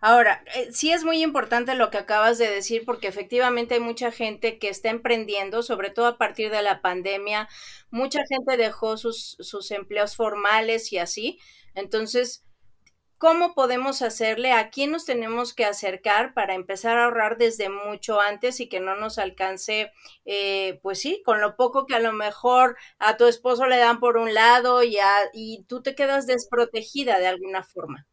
Ahora, 0.00 0.44
eh, 0.54 0.68
sí 0.72 0.92
es 0.92 1.04
muy 1.04 1.22
importante 1.22 1.74
lo 1.74 1.90
que 1.90 1.98
acabas 1.98 2.38
de 2.38 2.48
decir 2.48 2.84
porque 2.84 3.08
efectivamente 3.08 3.74
hay 3.74 3.80
mucha 3.80 4.12
gente 4.12 4.58
que 4.58 4.68
está 4.68 4.90
emprendiendo, 4.90 5.62
sobre 5.62 5.90
todo 5.90 6.06
a 6.06 6.18
partir 6.18 6.50
de 6.50 6.62
la 6.62 6.82
pandemia. 6.82 7.48
Mucha 7.90 8.20
gente 8.28 8.56
dejó 8.56 8.96
sus, 8.98 9.36
sus 9.40 9.70
empleos 9.70 10.14
formales 10.14 10.92
y 10.92 10.98
así. 10.98 11.38
Entonces, 11.74 12.44
¿Cómo 13.18 13.54
podemos 13.54 14.02
hacerle? 14.02 14.52
¿A 14.52 14.68
quién 14.68 14.90
nos 14.90 15.06
tenemos 15.06 15.54
que 15.54 15.64
acercar 15.64 16.34
para 16.34 16.54
empezar 16.54 16.98
a 16.98 17.04
ahorrar 17.04 17.38
desde 17.38 17.70
mucho 17.70 18.20
antes 18.20 18.60
y 18.60 18.68
que 18.68 18.78
no 18.78 18.94
nos 18.94 19.18
alcance, 19.18 19.90
eh, 20.26 20.78
pues 20.82 21.00
sí, 21.00 21.22
con 21.24 21.40
lo 21.40 21.56
poco 21.56 21.86
que 21.86 21.94
a 21.94 22.00
lo 22.00 22.12
mejor 22.12 22.76
a 22.98 23.16
tu 23.16 23.26
esposo 23.26 23.66
le 23.66 23.78
dan 23.78 24.00
por 24.00 24.18
un 24.18 24.34
lado 24.34 24.82
y, 24.82 24.98
y 25.32 25.64
tú 25.66 25.82
te 25.82 25.94
quedas 25.94 26.26
desprotegida 26.26 27.18
de 27.18 27.26
alguna 27.26 27.62
forma? 27.62 28.06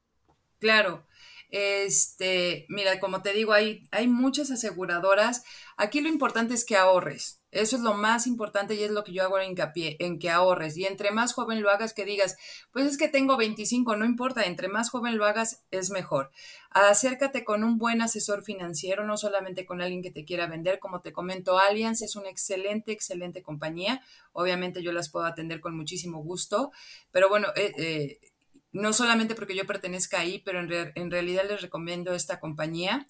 Claro. 0.60 1.06
Este, 1.50 2.66
mira, 2.70 3.00
como 3.00 3.22
te 3.22 3.34
digo, 3.34 3.54
hay, 3.54 3.88
hay 3.92 4.08
muchas 4.08 4.50
aseguradoras. 4.52 5.44
Aquí 5.78 6.02
lo 6.02 6.08
importante 6.10 6.54
es 6.54 6.66
que 6.66 6.78
ahorres. 6.78 7.43
Eso 7.54 7.76
es 7.76 7.82
lo 7.84 7.94
más 7.94 8.28
importante 8.28 8.76
y 8.76 8.84
es 8.84 8.92
lo 8.92 9.04
que 9.04 9.14
yo 9.14 9.24
hago 9.24 9.40
en 9.40 9.52
hincapié, 9.52 9.96
en 10.00 10.20
que 10.20 10.30
ahorres. 10.30 10.76
Y 10.78 10.86
entre 10.86 11.12
más 11.12 11.34
joven 11.34 11.62
lo 11.62 11.70
hagas, 11.70 11.94
que 11.94 12.06
digas, 12.06 12.36
pues 12.72 12.86
es 12.86 12.98
que 12.98 13.08
tengo 13.08 13.38
25, 13.38 13.96
no 13.96 14.06
importa, 14.06 14.44
entre 14.44 14.68
más 14.68 14.90
joven 14.90 15.18
lo 15.18 15.26
hagas, 15.26 15.64
es 15.72 15.92
mejor. 15.92 16.32
Acércate 16.72 17.44
con 17.44 17.64
un 17.64 17.78
buen 17.78 18.02
asesor 18.02 18.44
financiero, 18.44 19.06
no 19.06 19.18
solamente 19.18 19.66
con 19.66 19.82
alguien 19.82 20.02
que 20.02 20.12
te 20.12 20.26
quiera 20.26 20.48
vender. 20.48 20.80
Como 20.80 21.02
te 21.02 21.14
comento, 21.14 21.60
Allianz 21.60 22.02
es 22.02 22.16
una 22.16 22.30
excelente, 22.30 22.92
excelente 22.92 23.44
compañía. 23.44 24.02
Obviamente 24.32 24.82
yo 24.82 24.92
las 24.92 25.10
puedo 25.10 25.26
atender 25.26 25.62
con 25.62 25.76
muchísimo 25.76 26.24
gusto, 26.24 26.72
pero 27.12 27.30
bueno, 27.30 27.50
eh, 27.56 27.74
eh, 27.78 28.20
no 28.72 28.92
solamente 28.92 29.36
porque 29.36 29.56
yo 29.56 29.68
pertenezca 29.68 30.20
ahí, 30.20 30.42
pero 30.44 30.60
en, 30.60 31.12
realidad 31.12 31.44
les 31.48 31.62
recomiendo 31.62 32.14
esta 32.14 32.40
compañía. 32.40 33.06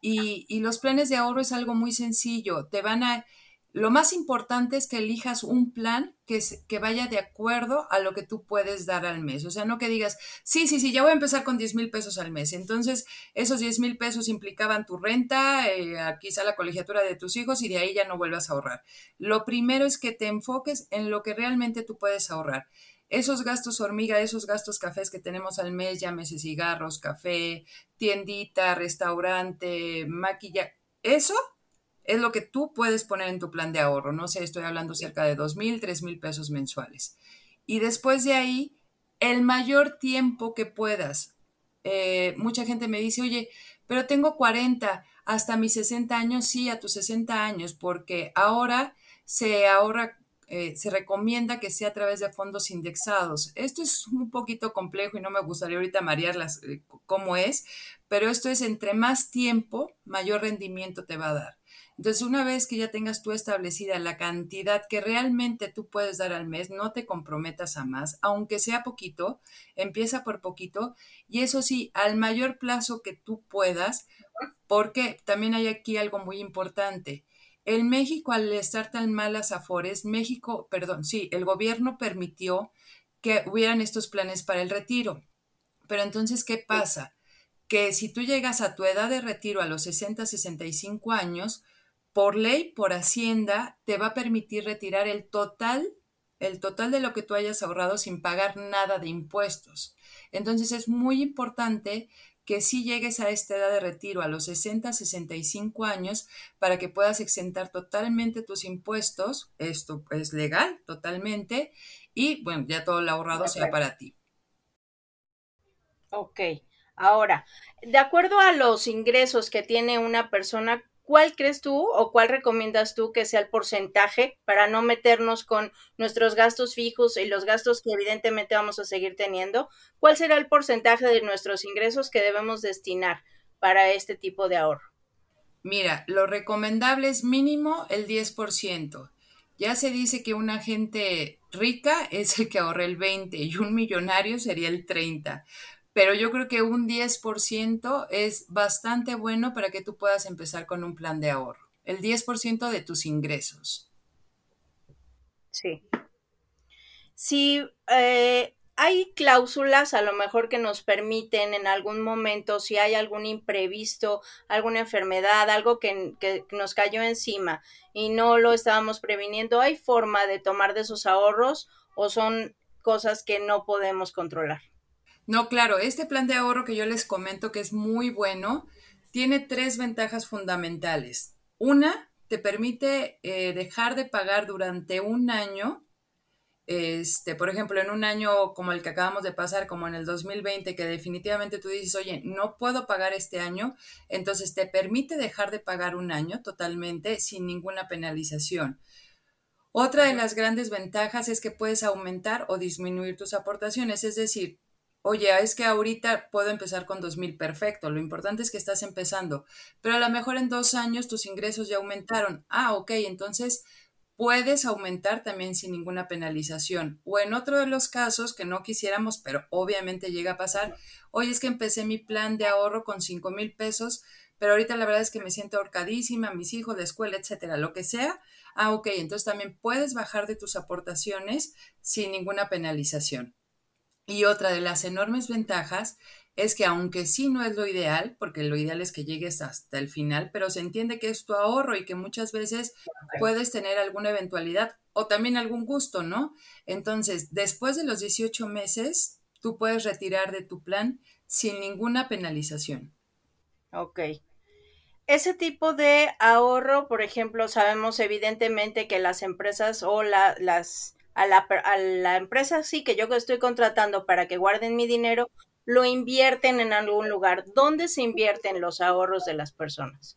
Y, 0.00 0.46
y, 0.48 0.60
los 0.60 0.78
planes 0.78 1.10
de 1.10 1.16
ahorro 1.16 1.40
es 1.40 1.52
algo 1.52 1.74
muy 1.74 1.92
sencillo. 1.92 2.66
Te 2.66 2.80
van 2.80 3.02
a, 3.02 3.26
Lo 3.72 3.92
más 3.92 4.12
importante 4.12 4.76
es 4.76 4.88
que 4.88 4.98
elijas 4.98 5.44
un 5.44 5.72
plan 5.72 6.16
que, 6.26 6.78
vaya 6.80 7.06
de 7.06 7.18
acuerdo 7.18 7.86
a 7.90 8.00
lo 8.00 8.14
que 8.14 8.24
tú 8.24 8.44
puedes 8.44 8.84
dar 8.84 9.06
al 9.06 9.22
mes. 9.22 9.44
O 9.44 9.50
sea, 9.50 9.64
no 9.64 9.78
que 9.78 9.88
digas, 9.88 10.18
sí, 10.42 10.66
sí, 10.66 10.80
sí, 10.80 10.92
ya 10.92 11.02
voy 11.02 11.10
a 11.10 11.14
empezar 11.14 11.44
con 11.44 11.56
10 11.56 11.76
mil 11.76 11.88
pesos 11.88 12.18
al 12.18 12.32
mes. 12.32 12.52
Entonces, 12.52 13.04
esos 13.34 13.60
10 13.60 13.78
mil 13.78 13.96
pesos 13.96 14.28
implicaban 14.28 14.86
tu 14.86 14.96
renta, 14.96 15.68
eh, 15.68 15.96
quizá 16.20 16.42
la 16.42 16.56
colegiatura 16.56 17.02
de 17.04 17.14
tus 17.14 17.36
hijos 17.36 17.62
y 17.62 17.68
de 17.68 17.78
ahí 17.78 17.94
ya 17.94 18.08
no 18.08 18.18
vuelvas 18.18 18.50
a 18.50 18.54
ahorrar. 18.54 18.82
Lo 19.18 19.44
primero 19.44 19.86
es 19.86 19.98
que 19.98 20.10
te 20.10 20.26
enfoques 20.26 20.88
en 20.90 21.08
lo 21.08 21.22
que 21.22 21.34
realmente 21.34 21.82
tú 21.82 21.96
puedes 21.96 22.30
ahorrar. 22.30 22.66
Esos 23.08 23.44
gastos 23.44 23.80
hormiga, 23.80 24.20
esos 24.20 24.46
gastos 24.46 24.78
cafés 24.80 25.10
que 25.10 25.20
tenemos 25.20 25.60
al 25.60 25.72
mes, 25.72 26.00
llámese 26.00 26.38
cigarros, 26.38 26.98
café, 26.98 27.64
tiendita, 27.96 28.74
restaurante, 28.74 30.06
maquillaje, 30.08 30.74
eso 31.02 31.34
es 32.04 32.20
lo 32.20 32.32
que 32.32 32.40
tú 32.40 32.72
puedes 32.74 33.04
poner 33.04 33.28
en 33.28 33.38
tu 33.38 33.50
plan 33.50 33.72
de 33.72 33.80
ahorro. 33.80 34.12
No 34.12 34.28
sé, 34.28 34.42
estoy 34.42 34.64
hablando 34.64 34.94
cerca 34.94 35.24
de 35.24 35.34
dos 35.34 35.56
mil, 35.56 35.80
tres 35.80 36.02
mil 36.02 36.18
pesos 36.18 36.50
mensuales. 36.50 37.16
Y 37.66 37.78
después 37.78 38.24
de 38.24 38.34
ahí, 38.34 38.76
el 39.20 39.42
mayor 39.42 39.98
tiempo 39.98 40.54
que 40.54 40.66
puedas. 40.66 41.36
Eh, 41.84 42.34
mucha 42.36 42.64
gente 42.64 42.88
me 42.88 43.00
dice, 43.00 43.22
oye, 43.22 43.48
pero 43.86 44.06
tengo 44.06 44.36
40, 44.36 45.04
hasta 45.24 45.56
mis 45.56 45.74
60 45.74 46.16
años, 46.16 46.46
sí, 46.46 46.68
a 46.68 46.80
tus 46.80 46.94
60 46.94 47.44
años, 47.44 47.74
porque 47.74 48.32
ahora 48.34 48.94
se 49.24 49.68
ahorra, 49.68 50.18
eh, 50.48 50.74
se 50.76 50.90
recomienda 50.90 51.60
que 51.60 51.70
sea 51.70 51.88
a 51.88 51.92
través 51.92 52.20
de 52.20 52.32
fondos 52.32 52.70
indexados. 52.70 53.52
Esto 53.54 53.82
es 53.82 54.06
un 54.08 54.30
poquito 54.30 54.72
complejo 54.72 55.18
y 55.18 55.20
no 55.20 55.30
me 55.30 55.40
gustaría 55.40 55.76
ahorita 55.76 56.00
marearlas 56.00 56.62
eh, 56.64 56.82
cómo 57.06 57.36
es, 57.36 57.64
pero 58.08 58.28
esto 58.28 58.48
es 58.48 58.60
entre 58.60 58.94
más 58.94 59.30
tiempo, 59.30 59.92
mayor 60.04 60.42
rendimiento 60.42 61.04
te 61.04 61.16
va 61.16 61.30
a 61.30 61.34
dar. 61.34 61.59
Entonces, 62.00 62.22
una 62.22 62.44
vez 62.44 62.66
que 62.66 62.78
ya 62.78 62.90
tengas 62.90 63.22
tú 63.22 63.30
establecida 63.30 63.98
la 63.98 64.16
cantidad 64.16 64.84
que 64.88 65.02
realmente 65.02 65.68
tú 65.68 65.90
puedes 65.90 66.16
dar 66.16 66.32
al 66.32 66.46
mes, 66.46 66.70
no 66.70 66.92
te 66.92 67.04
comprometas 67.04 67.76
a 67.76 67.84
más, 67.84 68.18
aunque 68.22 68.58
sea 68.58 68.82
poquito, 68.82 69.42
empieza 69.76 70.24
por 70.24 70.40
poquito 70.40 70.96
y 71.28 71.42
eso 71.42 71.60
sí, 71.60 71.90
al 71.92 72.16
mayor 72.16 72.56
plazo 72.56 73.02
que 73.02 73.12
tú 73.12 73.42
puedas, 73.50 74.06
porque 74.66 75.20
también 75.26 75.52
hay 75.52 75.66
aquí 75.66 75.98
algo 75.98 76.20
muy 76.20 76.38
importante. 76.38 77.26
En 77.66 77.90
México, 77.90 78.32
al 78.32 78.50
estar 78.50 78.90
tan 78.90 79.12
malas 79.12 79.52
afores, 79.52 80.06
México, 80.06 80.68
perdón, 80.70 81.04
sí, 81.04 81.28
el 81.32 81.44
gobierno 81.44 81.98
permitió 81.98 82.72
que 83.20 83.44
hubieran 83.44 83.82
estos 83.82 84.08
planes 84.08 84.42
para 84.42 84.62
el 84.62 84.70
retiro. 84.70 85.20
Pero 85.86 86.02
entonces, 86.02 86.44
¿qué 86.44 86.56
pasa? 86.56 87.12
Que 87.68 87.92
si 87.92 88.10
tú 88.10 88.22
llegas 88.22 88.62
a 88.62 88.74
tu 88.74 88.84
edad 88.84 89.10
de 89.10 89.20
retiro 89.20 89.60
a 89.60 89.66
los 89.66 89.82
60, 89.82 90.24
65 90.24 91.12
años, 91.12 91.62
por 92.12 92.36
ley, 92.36 92.72
por 92.72 92.92
Hacienda, 92.92 93.78
te 93.84 93.98
va 93.98 94.06
a 94.06 94.14
permitir 94.14 94.64
retirar 94.64 95.06
el 95.08 95.24
total, 95.24 95.92
el 96.38 96.60
total 96.60 96.90
de 96.90 97.00
lo 97.00 97.12
que 97.12 97.22
tú 97.22 97.34
hayas 97.34 97.62
ahorrado 97.62 97.98
sin 97.98 98.22
pagar 98.22 98.56
nada 98.56 98.98
de 98.98 99.08
impuestos. 99.08 99.94
Entonces 100.32 100.72
es 100.72 100.88
muy 100.88 101.22
importante 101.22 102.08
que 102.44 102.60
si 102.60 102.82
llegues 102.82 103.20
a 103.20 103.30
esta 103.30 103.56
edad 103.56 103.70
de 103.70 103.78
retiro 103.78 104.22
a 104.22 104.28
los 104.28 104.46
60, 104.46 104.92
65 104.92 105.84
años 105.84 106.26
para 106.58 106.78
que 106.78 106.88
puedas 106.88 107.20
exentar 107.20 107.70
totalmente 107.70 108.42
tus 108.42 108.64
impuestos. 108.64 109.52
Esto 109.58 110.04
es 110.10 110.32
legal 110.32 110.80
totalmente 110.84 111.72
y 112.12 112.42
bueno, 112.42 112.64
ya 112.66 112.84
todo 112.84 113.02
lo 113.02 113.10
ahorrado 113.12 113.46
sea 113.46 113.70
para 113.70 113.96
ti. 113.96 114.16
Ok, 116.10 116.40
ahora, 116.96 117.46
de 117.82 117.98
acuerdo 117.98 118.40
a 118.40 118.50
los 118.50 118.88
ingresos 118.88 119.48
que 119.48 119.62
tiene 119.62 119.98
una 119.98 120.28
persona, 120.28 120.89
¿cuál 121.10 121.34
crees 121.34 121.60
tú 121.60 121.88
o 121.92 122.12
cuál 122.12 122.28
recomiendas 122.28 122.94
tú 122.94 123.10
que 123.10 123.24
sea 123.24 123.40
el 123.40 123.48
porcentaje 123.48 124.38
para 124.44 124.68
no 124.68 124.80
meternos 124.80 125.42
con 125.42 125.72
nuestros 125.98 126.36
gastos 126.36 126.76
fijos 126.76 127.16
y 127.16 127.24
los 127.24 127.44
gastos 127.44 127.82
que 127.82 127.90
evidentemente 127.90 128.54
vamos 128.54 128.78
a 128.78 128.84
seguir 128.84 129.16
teniendo? 129.16 129.68
¿Cuál 129.98 130.16
será 130.16 130.36
el 130.36 130.46
porcentaje 130.46 131.04
de 131.08 131.20
nuestros 131.22 131.64
ingresos 131.64 132.10
que 132.10 132.22
debemos 132.22 132.62
destinar 132.62 133.24
para 133.58 133.90
este 133.90 134.14
tipo 134.14 134.48
de 134.48 134.58
ahorro? 134.58 134.88
Mira, 135.64 136.04
lo 136.06 136.28
recomendable 136.28 137.08
es 137.08 137.24
mínimo 137.24 137.88
el 137.90 138.06
10%. 138.06 139.10
Ya 139.58 139.74
se 139.74 139.90
dice 139.90 140.22
que 140.22 140.34
una 140.34 140.60
gente 140.60 141.40
rica 141.50 142.06
es 142.12 142.38
el 142.38 142.48
que 142.48 142.60
ahorra 142.60 142.84
el 142.84 142.96
20 142.96 143.36
y 143.36 143.56
un 143.56 143.74
millonario 143.74 144.38
sería 144.38 144.68
el 144.68 144.86
30 144.86 145.44
pero 146.00 146.14
yo 146.14 146.30
creo 146.30 146.48
que 146.48 146.62
un 146.62 146.88
10% 146.88 148.06
es 148.08 148.46
bastante 148.48 149.16
bueno 149.16 149.52
para 149.52 149.68
que 149.68 149.82
tú 149.82 149.98
puedas 149.98 150.24
empezar 150.24 150.64
con 150.64 150.82
un 150.82 150.94
plan 150.94 151.20
de 151.20 151.30
ahorro. 151.30 151.68
El 151.84 152.00
10% 152.00 152.70
de 152.70 152.80
tus 152.80 153.04
ingresos. 153.04 153.92
Sí. 155.50 155.86
Si 157.14 157.62
eh, 157.88 158.56
hay 158.76 159.12
cláusulas 159.12 159.92
a 159.92 160.00
lo 160.00 160.14
mejor 160.14 160.48
que 160.48 160.56
nos 160.56 160.82
permiten 160.82 161.52
en 161.52 161.66
algún 161.66 162.00
momento, 162.00 162.60
si 162.60 162.78
hay 162.78 162.94
algún 162.94 163.26
imprevisto, 163.26 164.22
alguna 164.48 164.80
enfermedad, 164.80 165.50
algo 165.50 165.78
que, 165.78 166.14
que 166.18 166.46
nos 166.50 166.72
cayó 166.72 167.02
encima 167.02 167.62
y 167.92 168.08
no 168.08 168.38
lo 168.38 168.54
estábamos 168.54 169.00
previniendo, 169.00 169.60
¿hay 169.60 169.76
forma 169.76 170.26
de 170.26 170.38
tomar 170.38 170.72
de 170.72 170.80
esos 170.80 171.04
ahorros 171.04 171.68
o 171.94 172.08
son 172.08 172.56
cosas 172.80 173.22
que 173.22 173.38
no 173.38 173.66
podemos 173.66 174.12
controlar? 174.12 174.62
No, 175.30 175.48
claro, 175.48 175.78
este 175.78 176.06
plan 176.06 176.26
de 176.26 176.34
ahorro 176.34 176.64
que 176.64 176.74
yo 176.74 176.86
les 176.86 177.04
comento 177.04 177.52
que 177.52 177.60
es 177.60 177.72
muy 177.72 178.10
bueno, 178.10 178.66
tiene 179.12 179.38
tres 179.38 179.78
ventajas 179.78 180.26
fundamentales. 180.26 181.36
Una, 181.56 182.10
te 182.26 182.38
permite 182.38 183.20
eh, 183.22 183.52
dejar 183.52 183.94
de 183.94 184.06
pagar 184.06 184.48
durante 184.48 185.00
un 185.00 185.30
año, 185.30 185.86
este, 186.66 187.36
por 187.36 187.48
ejemplo, 187.48 187.80
en 187.80 187.90
un 187.90 188.02
año 188.02 188.54
como 188.54 188.72
el 188.72 188.82
que 188.82 188.88
acabamos 188.88 189.22
de 189.22 189.30
pasar, 189.30 189.68
como 189.68 189.86
en 189.86 189.94
el 189.94 190.04
2020, 190.04 190.74
que 190.74 190.84
definitivamente 190.84 191.60
tú 191.60 191.68
dices, 191.68 191.94
oye, 191.94 192.22
no 192.24 192.56
puedo 192.56 192.88
pagar 192.88 193.12
este 193.12 193.38
año, 193.38 193.76
entonces 194.08 194.52
te 194.52 194.66
permite 194.66 195.16
dejar 195.16 195.52
de 195.52 195.60
pagar 195.60 195.94
un 195.94 196.10
año 196.10 196.42
totalmente 196.42 197.20
sin 197.20 197.46
ninguna 197.46 197.86
penalización. 197.86 198.80
Otra 199.70 200.06
de 200.06 200.14
las 200.14 200.34
grandes 200.34 200.70
ventajas 200.70 201.28
es 201.28 201.40
que 201.40 201.52
puedes 201.52 201.84
aumentar 201.84 202.46
o 202.48 202.58
disminuir 202.58 203.16
tus 203.16 203.32
aportaciones, 203.32 204.02
es 204.02 204.16
decir, 204.16 204.58
oye, 205.02 205.28
es 205.42 205.54
que 205.54 205.64
ahorita 205.64 206.28
puedo 206.30 206.50
empezar 206.50 206.86
con 206.86 207.00
2.000, 207.00 207.36
perfecto, 207.36 207.90
lo 207.90 208.00
importante 208.00 208.42
es 208.42 208.50
que 208.50 208.58
estás 208.58 208.82
empezando, 208.82 209.44
pero 209.80 209.96
a 209.96 209.98
lo 209.98 210.10
mejor 210.10 210.36
en 210.36 210.48
dos 210.48 210.74
años 210.74 211.08
tus 211.08 211.26
ingresos 211.26 211.68
ya 211.68 211.76
aumentaron. 211.76 212.44
Ah, 212.48 212.74
ok, 212.74 212.90
entonces 212.92 213.64
puedes 214.20 214.66
aumentar 214.66 215.22
también 215.22 215.54
sin 215.54 215.72
ninguna 215.72 216.06
penalización. 216.06 217.00
O 217.04 217.18
en 217.18 217.32
otro 217.32 217.58
de 217.58 217.66
los 217.66 217.88
casos 217.88 218.34
que 218.34 218.44
no 218.44 218.62
quisiéramos, 218.62 219.16
pero 219.16 219.46
obviamente 219.48 220.12
llega 220.12 220.32
a 220.32 220.36
pasar, 220.36 220.76
oye, 221.10 221.30
es 221.30 221.40
que 221.40 221.46
empecé 221.46 221.86
mi 221.86 221.96
plan 221.96 222.36
de 222.36 222.46
ahorro 222.46 222.84
con 222.84 223.00
5 223.00 223.30
mil 223.30 223.56
pesos, 223.56 224.02
pero 224.38 224.52
ahorita 224.52 224.76
la 224.76 224.84
verdad 224.84 225.00
es 225.00 225.10
que 225.10 225.22
me 225.22 225.30
siento 225.30 225.56
ahorcadísima, 225.56 226.34
mis 226.34 226.52
hijos, 226.52 226.76
la 226.76 226.84
escuela, 226.84 227.16
etcétera, 227.16 227.56
lo 227.56 227.72
que 227.72 227.82
sea. 227.82 228.20
Ah, 228.54 228.72
ok, 228.72 228.88
entonces 228.96 229.24
también 229.24 229.56
puedes 229.58 229.94
bajar 229.94 230.26
de 230.26 230.36
tus 230.36 230.54
aportaciones 230.54 231.54
sin 231.80 232.12
ninguna 232.12 232.50
penalización. 232.50 233.34
Y 234.10 234.24
otra 234.24 234.50
de 234.50 234.60
las 234.60 234.84
enormes 234.84 235.28
ventajas 235.28 235.96
es 236.34 236.56
que 236.56 236.64
aunque 236.64 237.06
sí 237.06 237.28
no 237.28 237.44
es 237.44 237.54
lo 237.54 237.64
ideal, 237.64 238.16
porque 238.18 238.42
lo 238.42 238.56
ideal 238.56 238.80
es 238.80 238.90
que 238.90 239.04
llegues 239.04 239.40
hasta 239.40 239.78
el 239.78 239.88
final, 239.88 240.30
pero 240.32 240.50
se 240.50 240.58
entiende 240.58 240.98
que 240.98 241.08
es 241.08 241.24
tu 241.24 241.34
ahorro 241.34 241.76
y 241.76 241.84
que 241.84 241.94
muchas 241.94 242.32
veces 242.32 242.74
puedes 243.20 243.52
tener 243.52 243.78
alguna 243.78 244.10
eventualidad 244.10 244.76
o 244.92 245.06
también 245.06 245.36
algún 245.36 245.64
gusto, 245.64 246.02
¿no? 246.02 246.34
Entonces, 246.66 247.32
después 247.32 247.76
de 247.76 247.84
los 247.84 248.00
18 248.00 248.48
meses, 248.48 249.20
tú 249.40 249.58
puedes 249.58 249.84
retirar 249.84 250.32
de 250.32 250.42
tu 250.42 250.60
plan 250.60 251.00
sin 251.26 251.60
ninguna 251.60 252.08
penalización. 252.08 252.92
Ok. 253.72 254.00
Ese 255.06 255.34
tipo 255.34 255.72
de 255.72 256.08
ahorro, 256.18 256.88
por 256.88 257.00
ejemplo, 257.00 257.46
sabemos 257.46 258.00
evidentemente 258.00 258.88
que 258.88 258.98
las 258.98 259.22
empresas 259.22 259.84
o 259.84 260.02
las 260.02 260.96
a 261.20 261.76
la, 261.76 262.16
empresa 262.16 262.62
sí 262.62 262.82
que 262.82 262.96
yo 262.96 263.04
estoy 263.14 263.38
contratando 263.38 264.06
para 264.06 264.26
que 264.26 264.38
guarden 264.38 264.74
mi 264.74 264.86
dinero, 264.86 265.30
lo 265.66 265.84
invierten 265.84 266.60
en 266.60 266.72
algún 266.72 267.10
lugar. 267.10 267.44
¿Dónde 267.54 267.88
se 267.88 268.02
invierten 268.02 268.60
los 268.60 268.80
ahorros 268.80 269.26
de 269.26 269.34
las 269.34 269.52
personas? 269.52 270.16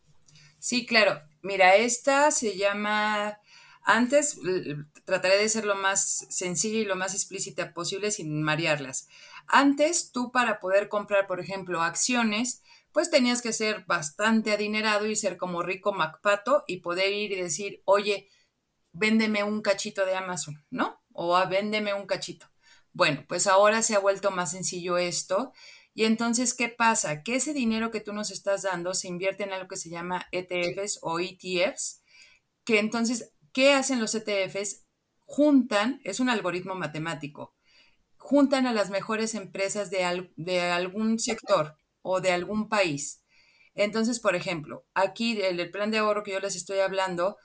Sí, 0.58 0.86
claro. 0.86 1.20
Mira, 1.42 1.76
esta 1.76 2.30
se 2.30 2.56
llama, 2.56 3.38
antes 3.82 4.38
trataré 5.04 5.36
de 5.36 5.48
ser 5.50 5.66
lo 5.66 5.74
más 5.74 6.26
sencilla 6.30 6.78
y 6.78 6.84
lo 6.86 6.96
más 6.96 7.12
explícita 7.12 7.74
posible 7.74 8.10
sin 8.10 8.42
marearlas. 8.42 9.06
Antes, 9.46 10.10
tú 10.10 10.32
para 10.32 10.58
poder 10.58 10.88
comprar, 10.88 11.26
por 11.26 11.38
ejemplo, 11.38 11.82
acciones, 11.82 12.62
pues 12.92 13.10
tenías 13.10 13.42
que 13.42 13.52
ser 13.52 13.84
bastante 13.86 14.52
adinerado 14.52 15.06
y 15.06 15.16
ser 15.16 15.36
como 15.36 15.62
rico 15.62 15.92
Macpato 15.92 16.64
y 16.66 16.78
poder 16.78 17.12
ir 17.12 17.32
y 17.32 17.42
decir, 17.42 17.82
oye, 17.84 18.30
véndeme 18.94 19.44
un 19.44 19.60
cachito 19.60 20.06
de 20.06 20.14
Amazon, 20.16 20.64
¿no? 20.70 21.02
O 21.12 21.36
a 21.36 21.42
ah, 21.42 21.46
véndeme 21.46 21.92
un 21.92 22.06
cachito. 22.06 22.46
Bueno, 22.92 23.24
pues 23.28 23.46
ahora 23.46 23.82
se 23.82 23.94
ha 23.94 23.98
vuelto 23.98 24.30
más 24.30 24.52
sencillo 24.52 24.96
esto. 24.96 25.52
Y 25.92 26.04
entonces, 26.06 26.54
¿qué 26.54 26.68
pasa? 26.68 27.22
Que 27.22 27.36
ese 27.36 27.52
dinero 27.52 27.90
que 27.90 28.00
tú 28.00 28.12
nos 28.12 28.30
estás 28.30 28.62
dando 28.62 28.94
se 28.94 29.08
invierte 29.08 29.44
en 29.44 29.52
algo 29.52 29.68
que 29.68 29.76
se 29.76 29.90
llama 29.90 30.26
ETFs 30.32 30.98
o 31.02 31.20
ETFs, 31.20 32.02
que 32.64 32.78
entonces 32.78 33.34
¿Qué 33.54 33.72
hacen 33.72 34.00
los 34.00 34.16
ETFs? 34.16 34.84
Juntan, 35.20 36.00
es 36.02 36.18
un 36.18 36.28
algoritmo 36.28 36.74
matemático, 36.74 37.54
juntan 38.16 38.66
a 38.66 38.72
las 38.72 38.90
mejores 38.90 39.36
empresas 39.36 39.90
de, 39.90 40.28
de 40.34 40.60
algún 40.60 41.20
sector 41.20 41.78
o 42.02 42.20
de 42.20 42.32
algún 42.32 42.68
país. 42.68 43.22
Entonces, 43.76 44.18
por 44.18 44.34
ejemplo, 44.34 44.86
aquí 44.92 45.40
el 45.40 45.70
plan 45.70 45.92
de 45.92 45.98
ahorro 45.98 46.24
que 46.24 46.32
yo 46.32 46.40
les 46.40 46.56
estoy 46.56 46.80
hablando, 46.80 47.36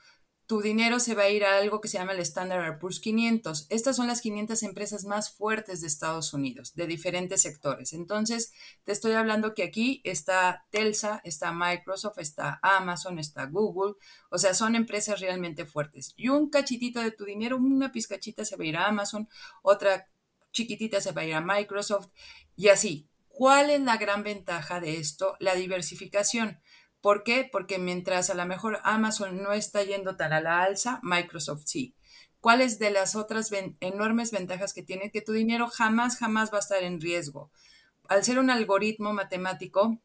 tu 0.50 0.60
dinero 0.60 0.98
se 0.98 1.14
va 1.14 1.22
a 1.22 1.30
ir 1.30 1.44
a 1.44 1.58
algo 1.58 1.80
que 1.80 1.86
se 1.86 1.98
llama 1.98 2.10
el 2.10 2.18
Standard 2.18 2.80
Poor's 2.80 2.98
500. 2.98 3.68
Estas 3.68 3.94
son 3.94 4.08
las 4.08 4.20
500 4.20 4.64
empresas 4.64 5.04
más 5.04 5.30
fuertes 5.30 5.80
de 5.80 5.86
Estados 5.86 6.34
Unidos, 6.34 6.74
de 6.74 6.88
diferentes 6.88 7.42
sectores. 7.42 7.92
Entonces, 7.92 8.52
te 8.82 8.90
estoy 8.90 9.12
hablando 9.12 9.54
que 9.54 9.62
aquí 9.62 10.00
está 10.02 10.66
Telsa, 10.70 11.20
está 11.22 11.52
Microsoft, 11.52 12.18
está 12.18 12.58
Amazon, 12.64 13.20
está 13.20 13.46
Google. 13.46 13.94
O 14.28 14.38
sea, 14.38 14.52
son 14.52 14.74
empresas 14.74 15.20
realmente 15.20 15.66
fuertes. 15.66 16.14
Y 16.16 16.30
un 16.30 16.50
cachitito 16.50 16.98
de 16.98 17.12
tu 17.12 17.26
dinero, 17.26 17.56
una 17.56 17.92
pizcachita 17.92 18.44
se 18.44 18.56
va 18.56 18.64
a 18.64 18.66
ir 18.66 18.76
a 18.76 18.88
Amazon, 18.88 19.28
otra 19.62 20.04
chiquitita 20.50 21.00
se 21.00 21.12
va 21.12 21.22
a 21.22 21.26
ir 21.26 21.34
a 21.34 21.40
Microsoft 21.40 22.08
y 22.56 22.70
así. 22.70 23.08
¿Cuál 23.28 23.70
es 23.70 23.80
la 23.82 23.98
gran 23.98 24.24
ventaja 24.24 24.80
de 24.80 24.96
esto? 24.96 25.36
La 25.38 25.54
diversificación. 25.54 26.60
¿Por 27.00 27.22
qué? 27.24 27.48
Porque 27.50 27.78
mientras 27.78 28.30
a 28.30 28.34
lo 28.34 28.44
mejor 28.46 28.80
Amazon 28.84 29.42
no 29.42 29.52
está 29.52 29.82
yendo 29.82 30.16
tan 30.16 30.32
a 30.32 30.40
la 30.40 30.62
alza, 30.62 31.00
Microsoft 31.02 31.62
sí. 31.64 31.94
¿Cuáles 32.40 32.78
de 32.78 32.90
las 32.90 33.16
otras 33.16 33.50
enormes 33.80 34.30
ventajas 34.30 34.72
que 34.72 34.82
tiene? 34.82 35.10
Que 35.10 35.20
tu 35.20 35.32
dinero 35.32 35.68
jamás, 35.68 36.16
jamás 36.18 36.52
va 36.52 36.56
a 36.56 36.60
estar 36.60 36.82
en 36.82 37.00
riesgo. 37.00 37.50
Al 38.08 38.24
ser 38.24 38.38
un 38.38 38.50
algoritmo 38.50 39.12
matemático, 39.12 39.98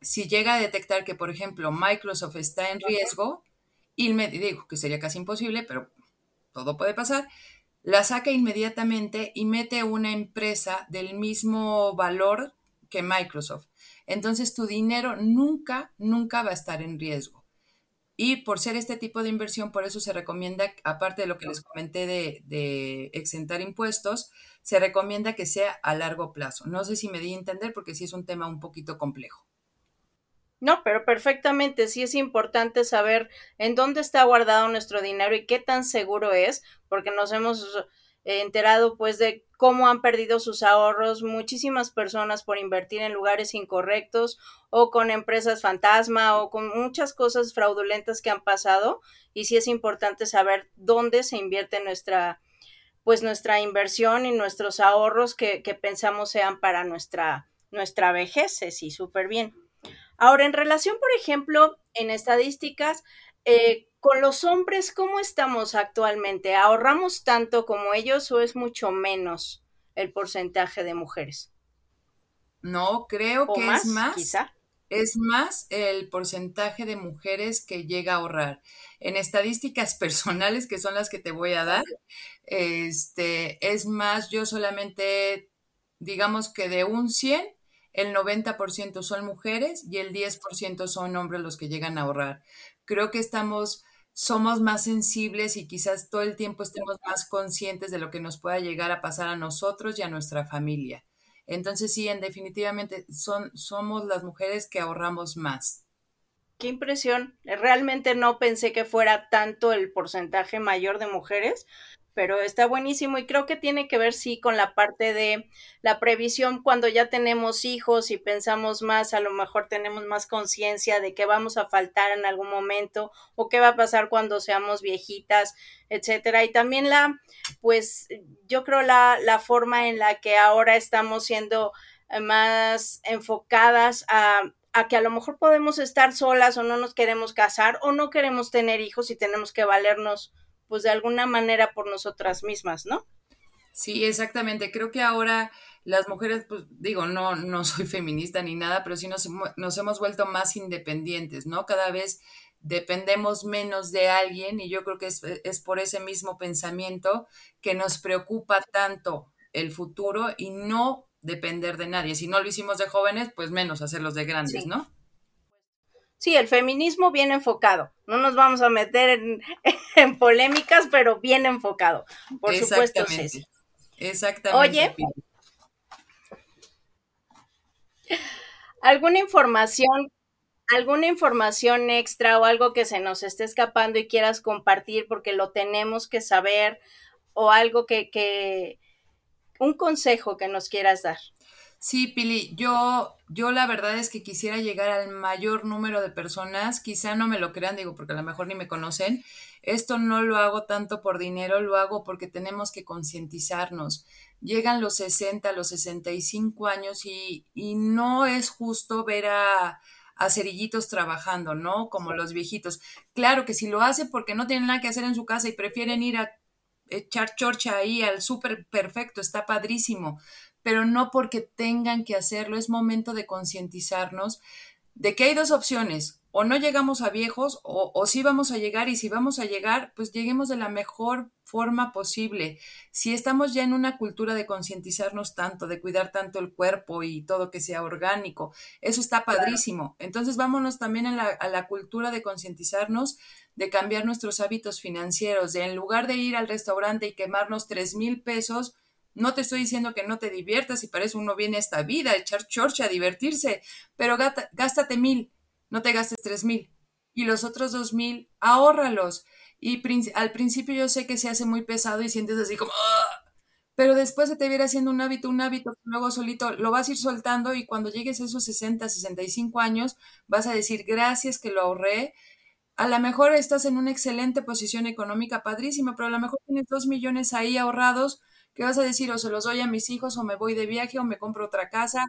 si 0.00 0.28
llega 0.28 0.54
a 0.54 0.60
detectar 0.60 1.04
que, 1.04 1.14
por 1.14 1.30
ejemplo, 1.30 1.72
Microsoft 1.72 2.36
está 2.36 2.70
en 2.70 2.80
riesgo, 2.80 3.42
y 3.96 4.12
me 4.12 4.28
digo 4.28 4.66
que 4.66 4.76
sería 4.76 4.98
casi 4.98 5.18
imposible, 5.18 5.62
pero 5.62 5.90
todo 6.52 6.76
puede 6.76 6.94
pasar, 6.94 7.28
la 7.82 8.04
saca 8.04 8.30
inmediatamente 8.30 9.32
y 9.34 9.44
mete 9.44 9.82
una 9.82 10.12
empresa 10.12 10.86
del 10.88 11.14
mismo 11.14 11.94
valor 11.94 12.54
que 12.90 13.02
Microsoft. 13.02 13.66
Entonces 14.12 14.54
tu 14.54 14.66
dinero 14.66 15.16
nunca, 15.16 15.94
nunca 15.96 16.42
va 16.42 16.50
a 16.50 16.54
estar 16.54 16.82
en 16.82 17.00
riesgo. 17.00 17.46
Y 18.14 18.42
por 18.42 18.60
ser 18.60 18.76
este 18.76 18.98
tipo 18.98 19.22
de 19.22 19.30
inversión, 19.30 19.72
por 19.72 19.84
eso 19.84 20.00
se 20.00 20.12
recomienda, 20.12 20.70
aparte 20.84 21.22
de 21.22 21.28
lo 21.28 21.38
que 21.38 21.46
les 21.46 21.62
comenté 21.62 22.06
de, 22.06 23.10
exentar 23.14 23.62
impuestos, 23.62 24.30
se 24.60 24.78
recomienda 24.78 25.32
que 25.32 25.46
sea 25.46 25.72
a 25.82 25.94
largo 25.94 26.34
plazo. 26.34 26.66
No 26.66 26.84
sé 26.84 26.96
si 26.96 27.08
me 27.08 27.20
di 27.20 27.32
a 27.32 27.38
entender 27.38 27.72
porque 27.72 27.94
sí 27.94 28.04
es 28.04 28.12
un 28.12 28.26
tema 28.26 28.48
un 28.48 28.60
poquito 28.60 28.98
complejo. 28.98 29.46
No, 30.60 30.82
pero 30.84 31.06
perfectamente, 31.06 31.88
sí 31.88 32.02
es 32.02 32.14
importante 32.14 32.84
saber 32.84 33.30
en 33.56 33.74
dónde 33.74 34.02
está 34.02 34.22
guardado 34.24 34.68
nuestro 34.68 35.00
dinero 35.00 35.34
y 35.34 35.46
qué 35.46 35.58
tan 35.58 35.84
seguro 35.84 36.32
es, 36.32 36.62
porque 36.88 37.10
nos 37.10 37.32
hemos 37.32 37.86
enterado 38.24 38.96
pues 38.96 39.18
de 39.18 39.44
cómo 39.56 39.88
han 39.88 40.00
perdido 40.00 40.40
sus 40.40 40.62
ahorros 40.62 41.22
muchísimas 41.22 41.90
personas 41.90 42.44
por 42.44 42.58
invertir 42.58 43.02
en 43.02 43.12
lugares 43.12 43.54
incorrectos 43.54 44.38
o 44.70 44.90
con 44.90 45.10
empresas 45.10 45.62
fantasma 45.62 46.40
o 46.40 46.50
con 46.50 46.68
muchas 46.68 47.14
cosas 47.14 47.54
fraudulentas 47.54 48.22
que 48.22 48.30
han 48.30 48.42
pasado 48.42 49.00
y 49.34 49.44
sí 49.46 49.56
es 49.56 49.66
importante 49.66 50.26
saber 50.26 50.70
dónde 50.76 51.22
se 51.22 51.36
invierte 51.36 51.82
nuestra 51.82 52.40
pues 53.04 53.22
nuestra 53.22 53.60
inversión 53.60 54.26
y 54.26 54.32
nuestros 54.32 54.78
ahorros 54.78 55.34
que, 55.34 55.62
que 55.62 55.74
pensamos 55.74 56.30
sean 56.30 56.60
para 56.60 56.84
nuestra 56.84 57.48
nuestra 57.72 58.12
vejez, 58.12 58.52
sí, 58.52 58.90
súper 58.90 59.26
bien. 59.26 59.54
Ahora, 60.16 60.44
en 60.46 60.52
relación, 60.52 60.96
por 61.00 61.10
ejemplo, 61.18 61.78
en 61.94 62.10
estadísticas, 62.10 63.02
eh, 63.44 63.88
con 64.02 64.20
los 64.20 64.42
hombres, 64.42 64.92
¿cómo 64.92 65.20
estamos 65.20 65.76
actualmente? 65.76 66.56
¿Ahorramos 66.56 67.22
tanto 67.22 67.64
como 67.64 67.94
ellos 67.94 68.32
o 68.32 68.40
es 68.40 68.56
mucho 68.56 68.90
menos 68.90 69.64
el 69.94 70.12
porcentaje 70.12 70.82
de 70.82 70.92
mujeres? 70.92 71.52
No, 72.62 73.06
creo 73.08 73.46
que 73.54 73.64
es 73.64 73.86
más. 73.86 74.16
Quizá. 74.16 74.52
Es 74.88 75.16
más 75.16 75.68
el 75.70 76.08
porcentaje 76.08 76.84
de 76.84 76.96
mujeres 76.96 77.64
que 77.64 77.86
llega 77.86 78.14
a 78.14 78.16
ahorrar. 78.16 78.60
En 78.98 79.16
estadísticas 79.16 79.94
personales, 80.00 80.66
que 80.66 80.80
son 80.80 80.94
las 80.94 81.08
que 81.08 81.20
te 81.20 81.30
voy 81.30 81.52
a 81.52 81.64
dar, 81.64 81.84
este, 82.42 83.64
es 83.72 83.86
más, 83.86 84.30
yo 84.30 84.46
solamente, 84.46 85.48
digamos 86.00 86.52
que 86.52 86.68
de 86.68 86.82
un 86.82 87.08
100, 87.08 87.54
el 87.92 88.12
90% 88.12 89.02
son 89.02 89.24
mujeres 89.24 89.84
y 89.88 89.98
el 89.98 90.12
10% 90.12 90.88
son 90.88 91.14
hombres 91.14 91.40
los 91.40 91.56
que 91.56 91.68
llegan 91.68 91.98
a 91.98 92.02
ahorrar 92.02 92.42
creo 92.84 93.10
que 93.10 93.18
estamos, 93.18 93.84
somos 94.12 94.60
más 94.60 94.84
sensibles 94.84 95.56
y 95.56 95.66
quizás 95.66 96.10
todo 96.10 96.22
el 96.22 96.36
tiempo 96.36 96.62
estemos 96.62 96.96
más 97.06 97.28
conscientes 97.28 97.90
de 97.90 97.98
lo 97.98 98.10
que 98.10 98.20
nos 98.20 98.38
pueda 98.38 98.58
llegar 98.58 98.90
a 98.90 99.00
pasar 99.00 99.28
a 99.28 99.36
nosotros 99.36 99.98
y 99.98 100.02
a 100.02 100.08
nuestra 100.08 100.44
familia. 100.44 101.04
Entonces 101.46 101.92
sí, 101.92 102.08
en 102.08 102.20
definitivamente 102.20 103.06
son, 103.12 103.50
somos 103.56 104.04
las 104.04 104.22
mujeres 104.22 104.68
que 104.68 104.80
ahorramos 104.80 105.36
más. 105.36 105.84
Qué 106.58 106.68
impresión. 106.68 107.36
Realmente 107.44 108.14
no 108.14 108.38
pensé 108.38 108.72
que 108.72 108.84
fuera 108.84 109.28
tanto 109.30 109.72
el 109.72 109.90
porcentaje 109.90 110.60
mayor 110.60 110.98
de 110.98 111.08
mujeres, 111.08 111.66
pero 112.14 112.40
está 112.40 112.66
buenísimo 112.66 113.18
y 113.18 113.26
creo 113.26 113.46
que 113.46 113.56
tiene 113.56 113.88
que 113.88 113.98
ver, 113.98 114.12
sí, 114.12 114.40
con 114.40 114.56
la 114.56 114.74
parte 114.74 115.14
de 115.14 115.48
la 115.80 115.98
previsión 115.98 116.62
cuando 116.62 116.88
ya 116.88 117.08
tenemos 117.08 117.64
hijos 117.64 118.10
y 118.10 118.18
pensamos 118.18 118.82
más, 118.82 119.14
a 119.14 119.20
lo 119.20 119.30
mejor 119.30 119.68
tenemos 119.68 120.04
más 120.04 120.26
conciencia 120.26 121.00
de 121.00 121.14
que 121.14 121.26
vamos 121.26 121.56
a 121.56 121.66
faltar 121.66 122.12
en 122.16 122.26
algún 122.26 122.50
momento 122.50 123.12
o 123.34 123.48
qué 123.48 123.60
va 123.60 123.68
a 123.68 123.76
pasar 123.76 124.08
cuando 124.08 124.40
seamos 124.40 124.82
viejitas, 124.82 125.54
etcétera. 125.88 126.44
Y 126.44 126.52
también 126.52 126.90
la, 126.90 127.20
pues, 127.60 128.08
yo 128.46 128.64
creo 128.64 128.82
la, 128.82 129.18
la 129.22 129.38
forma 129.38 129.88
en 129.88 129.98
la 129.98 130.20
que 130.20 130.36
ahora 130.36 130.76
estamos 130.76 131.24
siendo 131.24 131.72
eh, 132.10 132.20
más 132.20 133.00
enfocadas 133.04 134.04
a 134.08 134.42
a 134.72 134.88
que 134.88 134.96
a 134.96 135.02
lo 135.02 135.10
mejor 135.10 135.38
podemos 135.38 135.78
estar 135.78 136.12
solas 136.14 136.56
o 136.56 136.62
no 136.62 136.76
nos 136.76 136.94
queremos 136.94 137.34
casar 137.34 137.78
o 137.82 137.92
no 137.92 138.10
queremos 138.10 138.50
tener 138.50 138.80
hijos 138.80 139.10
y 139.10 139.16
tenemos 139.16 139.52
que 139.52 139.64
valernos 139.64 140.32
pues 140.72 140.84
de 140.84 140.88
alguna 140.88 141.26
manera 141.26 141.74
por 141.74 141.86
nosotras 141.86 142.42
mismas, 142.42 142.86
¿no? 142.86 143.06
Sí, 143.72 144.06
exactamente. 144.06 144.72
Creo 144.72 144.90
que 144.90 145.02
ahora 145.02 145.52
las 145.84 146.08
mujeres, 146.08 146.46
pues 146.48 146.64
digo, 146.70 147.04
no, 147.04 147.36
no 147.36 147.62
soy 147.66 147.84
feminista 147.84 148.40
ni 148.40 148.54
nada, 148.54 148.82
pero 148.82 148.96
sí 148.96 149.06
nos, 149.06 149.28
nos 149.58 149.76
hemos 149.76 149.98
vuelto 149.98 150.24
más 150.24 150.56
independientes, 150.56 151.44
¿no? 151.44 151.66
Cada 151.66 151.90
vez 151.90 152.22
dependemos 152.60 153.44
menos 153.44 153.92
de 153.92 154.08
alguien 154.08 154.60
y 154.60 154.70
yo 154.70 154.82
creo 154.82 154.96
que 154.96 155.08
es, 155.08 155.22
es, 155.22 155.60
por 155.60 155.78
ese 155.78 156.00
mismo 156.00 156.38
pensamiento 156.38 157.26
que 157.60 157.74
nos 157.74 157.98
preocupa 157.98 158.62
tanto 158.72 159.26
el 159.52 159.72
futuro 159.72 160.28
y 160.38 160.52
no 160.52 161.06
depender 161.20 161.76
de 161.76 161.86
nadie. 161.86 162.14
Si 162.14 162.28
no 162.28 162.40
lo 162.40 162.48
hicimos 162.48 162.78
de 162.78 162.88
jóvenes, 162.88 163.30
pues 163.36 163.50
menos 163.50 163.82
hacerlos 163.82 164.14
de 164.14 164.24
grandes, 164.24 164.64
¿no? 164.64 164.90
Sí, 166.22 166.36
el 166.36 166.46
feminismo 166.46 167.10
bien 167.10 167.32
enfocado. 167.32 167.90
No 168.06 168.16
nos 168.16 168.36
vamos 168.36 168.62
a 168.62 168.68
meter 168.68 169.08
en, 169.10 169.42
polémicas, 170.20 170.86
pero 170.88 171.18
bien 171.18 171.46
enfocado. 171.46 172.04
Por 172.40 172.54
supuesto, 172.54 173.04
Ceci. 173.08 173.44
Exactamente. 173.98 174.68
Oye, 174.68 174.94
¿alguna 178.82 179.18
información, 179.18 180.12
alguna 180.68 181.08
información 181.08 181.90
extra 181.90 182.38
o 182.38 182.44
algo 182.44 182.72
que 182.72 182.84
se 182.84 183.00
nos 183.00 183.24
esté 183.24 183.42
escapando 183.42 183.98
y 183.98 184.06
quieras 184.06 184.40
compartir 184.40 185.08
porque 185.08 185.32
lo 185.32 185.50
tenemos 185.50 186.06
que 186.06 186.20
saber 186.20 186.78
o 187.32 187.50
algo 187.50 187.84
que, 187.84 188.10
que 188.10 188.78
un 189.58 189.74
consejo 189.74 190.36
que 190.36 190.46
nos 190.46 190.68
quieras 190.68 191.02
dar? 191.02 191.18
Sí, 191.84 192.06
Pili, 192.06 192.54
yo, 192.54 193.16
yo 193.28 193.50
la 193.50 193.66
verdad 193.66 193.98
es 193.98 194.08
que 194.08 194.22
quisiera 194.22 194.56
llegar 194.58 194.88
al 194.90 195.08
mayor 195.10 195.64
número 195.64 196.00
de 196.00 196.10
personas, 196.10 196.78
quizá 196.80 197.16
no 197.16 197.26
me 197.26 197.40
lo 197.40 197.50
crean, 197.52 197.74
digo, 197.74 197.96
porque 197.96 198.12
a 198.12 198.16
lo 198.16 198.22
mejor 198.22 198.46
ni 198.46 198.54
me 198.54 198.68
conocen. 198.68 199.24
Esto 199.62 199.98
no 199.98 200.22
lo 200.22 200.36
hago 200.36 200.64
tanto 200.64 201.02
por 201.02 201.18
dinero, 201.18 201.60
lo 201.60 201.74
hago 201.76 202.04
porque 202.04 202.28
tenemos 202.28 202.70
que 202.70 202.84
concientizarnos. 202.84 204.06
Llegan 204.40 204.80
los 204.80 204.94
60, 204.94 205.50
los 205.52 205.68
65 205.70 206.68
años 206.68 207.04
y, 207.04 207.46
y 207.52 207.74
no 207.74 208.26
es 208.26 208.48
justo 208.50 209.04
ver 209.04 209.26
a, 209.26 209.80
a 210.14 210.30
cerillitos 210.30 210.88
trabajando, 210.88 211.56
¿no? 211.56 211.88
Como 211.90 212.12
los 212.12 212.32
viejitos. 212.32 212.80
Claro 213.12 213.44
que 213.44 213.54
si 213.54 213.66
lo 213.66 213.80
hacen 213.82 214.08
porque 214.08 214.36
no 214.36 214.46
tienen 214.46 214.68
nada 214.68 214.80
que 214.80 214.88
hacer 214.88 215.02
en 215.04 215.16
su 215.16 215.26
casa 215.26 215.48
y 215.48 215.52
prefieren 215.52 216.02
ir 216.04 216.16
a 216.16 216.30
echar 216.88 217.34
chorcha 217.36 217.76
ahí 217.76 218.02
al 218.02 218.22
súper 218.22 218.66
perfecto, 218.66 219.20
está 219.20 219.46
padrísimo, 219.46 220.20
pero 220.62 220.84
no 220.84 221.10
porque 221.10 221.40
tengan 221.40 222.04
que 222.04 222.14
hacerlo, 222.14 222.56
es 222.56 222.68
momento 222.68 223.14
de 223.14 223.26
concientizarnos 223.26 224.40
de 224.94 225.14
que 225.14 225.24
hay 225.24 225.34
dos 225.34 225.50
opciones, 225.50 226.22
o 226.32 226.44
no 226.44 226.56
llegamos 226.56 227.02
a 227.02 227.10
viejos 227.10 227.60
o, 227.62 227.92
o 227.94 228.06
sí 228.06 228.22
vamos 228.22 228.50
a 228.50 228.56
llegar 228.56 228.88
y 228.88 228.96
si 228.96 229.10
vamos 229.10 229.38
a 229.38 229.44
llegar, 229.44 229.92
pues 229.94 230.12
lleguemos 230.12 230.48
de 230.48 230.56
la 230.56 230.70
mejor 230.70 231.30
forma 231.44 231.92
posible. 231.92 232.58
Si 232.90 233.12
estamos 233.12 233.52
ya 233.52 233.62
en 233.62 233.74
una 233.74 233.98
cultura 233.98 234.34
de 234.34 234.46
concientizarnos 234.46 235.34
tanto, 235.34 235.66
de 235.66 235.82
cuidar 235.82 236.10
tanto 236.10 236.38
el 236.38 236.54
cuerpo 236.54 237.02
y 237.02 237.20
todo 237.22 237.50
que 237.50 237.60
sea 237.60 237.82
orgánico, 237.82 238.54
eso 238.80 239.02
está 239.02 239.26
padrísimo. 239.26 239.94
Entonces 239.98 240.38
vámonos 240.38 240.78
también 240.78 241.06
a 241.06 241.14
la, 241.14 241.26
a 241.26 241.48
la 241.48 241.66
cultura 241.68 242.10
de 242.10 242.22
concientizarnos, 242.22 243.18
de 243.54 243.68
cambiar 243.68 244.06
nuestros 244.06 244.40
hábitos 244.40 244.80
financieros, 244.80 245.52
de 245.52 245.64
en 245.64 245.76
lugar 245.76 246.06
de 246.06 246.16
ir 246.16 246.34
al 246.36 246.48
restaurante 246.48 247.08
y 247.08 247.14
quemarnos 247.14 247.68
tres 247.68 247.94
mil 247.94 248.22
pesos, 248.22 248.74
no 249.14 249.34
te 249.34 249.42
estoy 249.42 249.60
diciendo 249.60 249.94
que 249.94 250.06
no 250.06 250.18
te 250.18 250.30
diviertas 250.30 250.84
y 250.84 250.88
para 250.88 251.04
eso 251.04 251.18
uno 251.18 251.36
viene 251.36 251.56
a 251.56 251.60
esta 251.60 251.82
vida, 251.82 252.12
a 252.12 252.16
echar 252.16 252.46
chorcha, 252.46 252.86
a 252.86 252.88
divertirse, 252.88 253.62
pero 253.96 254.16
gástate 254.52 254.96
mil 254.96 255.32
no 255.72 255.80
te 255.80 255.92
gastes 255.92 256.18
tres 256.22 256.44
mil. 256.44 256.70
Y 257.14 257.24
los 257.24 257.44
otros 257.44 257.72
dos 257.72 257.94
mil, 257.94 258.30
ahórralos. 258.40 259.24
Y 259.58 259.82
al 260.14 260.32
principio 260.32 260.74
yo 260.74 260.88
sé 260.88 261.06
que 261.06 261.16
se 261.16 261.30
hace 261.30 261.46
muy 261.46 261.62
pesado 261.62 262.02
y 262.02 262.10
sientes 262.10 262.38
así 262.38 262.56
como, 262.56 262.70
¡ah! 262.72 263.32
pero 263.74 263.94
después 263.94 264.28
se 264.28 264.36
te 264.36 264.48
viene 264.50 264.64
haciendo 264.64 264.90
un 264.90 265.00
hábito, 265.00 265.30
un 265.30 265.40
hábito, 265.40 265.72
luego 265.84 266.10
solito 266.10 266.52
lo 266.52 266.70
vas 266.70 266.88
a 266.88 266.92
ir 266.92 266.98
soltando 266.98 267.54
y 267.54 267.64
cuando 267.64 267.90
llegues 267.90 268.20
a 268.20 268.24
esos 268.24 268.44
60, 268.44 268.86
65 268.86 269.60
años, 269.60 269.96
vas 270.26 270.46
a 270.46 270.52
decir, 270.52 270.84
gracias 270.86 271.38
que 271.38 271.50
lo 271.50 271.62
ahorré. 271.62 272.12
A 272.76 272.86
lo 272.86 272.98
mejor 273.00 273.32
estás 273.32 273.64
en 273.64 273.78
una 273.78 273.90
excelente 273.90 274.42
posición 274.42 274.86
económica, 274.86 275.42
padrísima, 275.42 275.96
pero 275.96 276.08
a 276.08 276.10
lo 276.10 276.20
mejor 276.20 276.38
tienes 276.46 276.66
dos 276.68 276.86
millones 276.86 277.32
ahí 277.32 277.56
ahorrados 277.56 278.20
que 278.54 278.64
vas 278.64 278.78
a 278.78 278.82
decir, 278.82 279.10
o 279.10 279.18
se 279.18 279.30
los 279.30 279.44
doy 279.44 279.60
a 279.60 279.66
mis 279.66 279.90
hijos, 279.90 280.16
o 280.16 280.24
me 280.24 280.36
voy 280.36 280.54
de 280.54 280.66
viaje, 280.66 280.98
o 280.98 281.04
me 281.04 281.18
compro 281.18 281.46
otra 281.46 281.68
casa, 281.68 282.06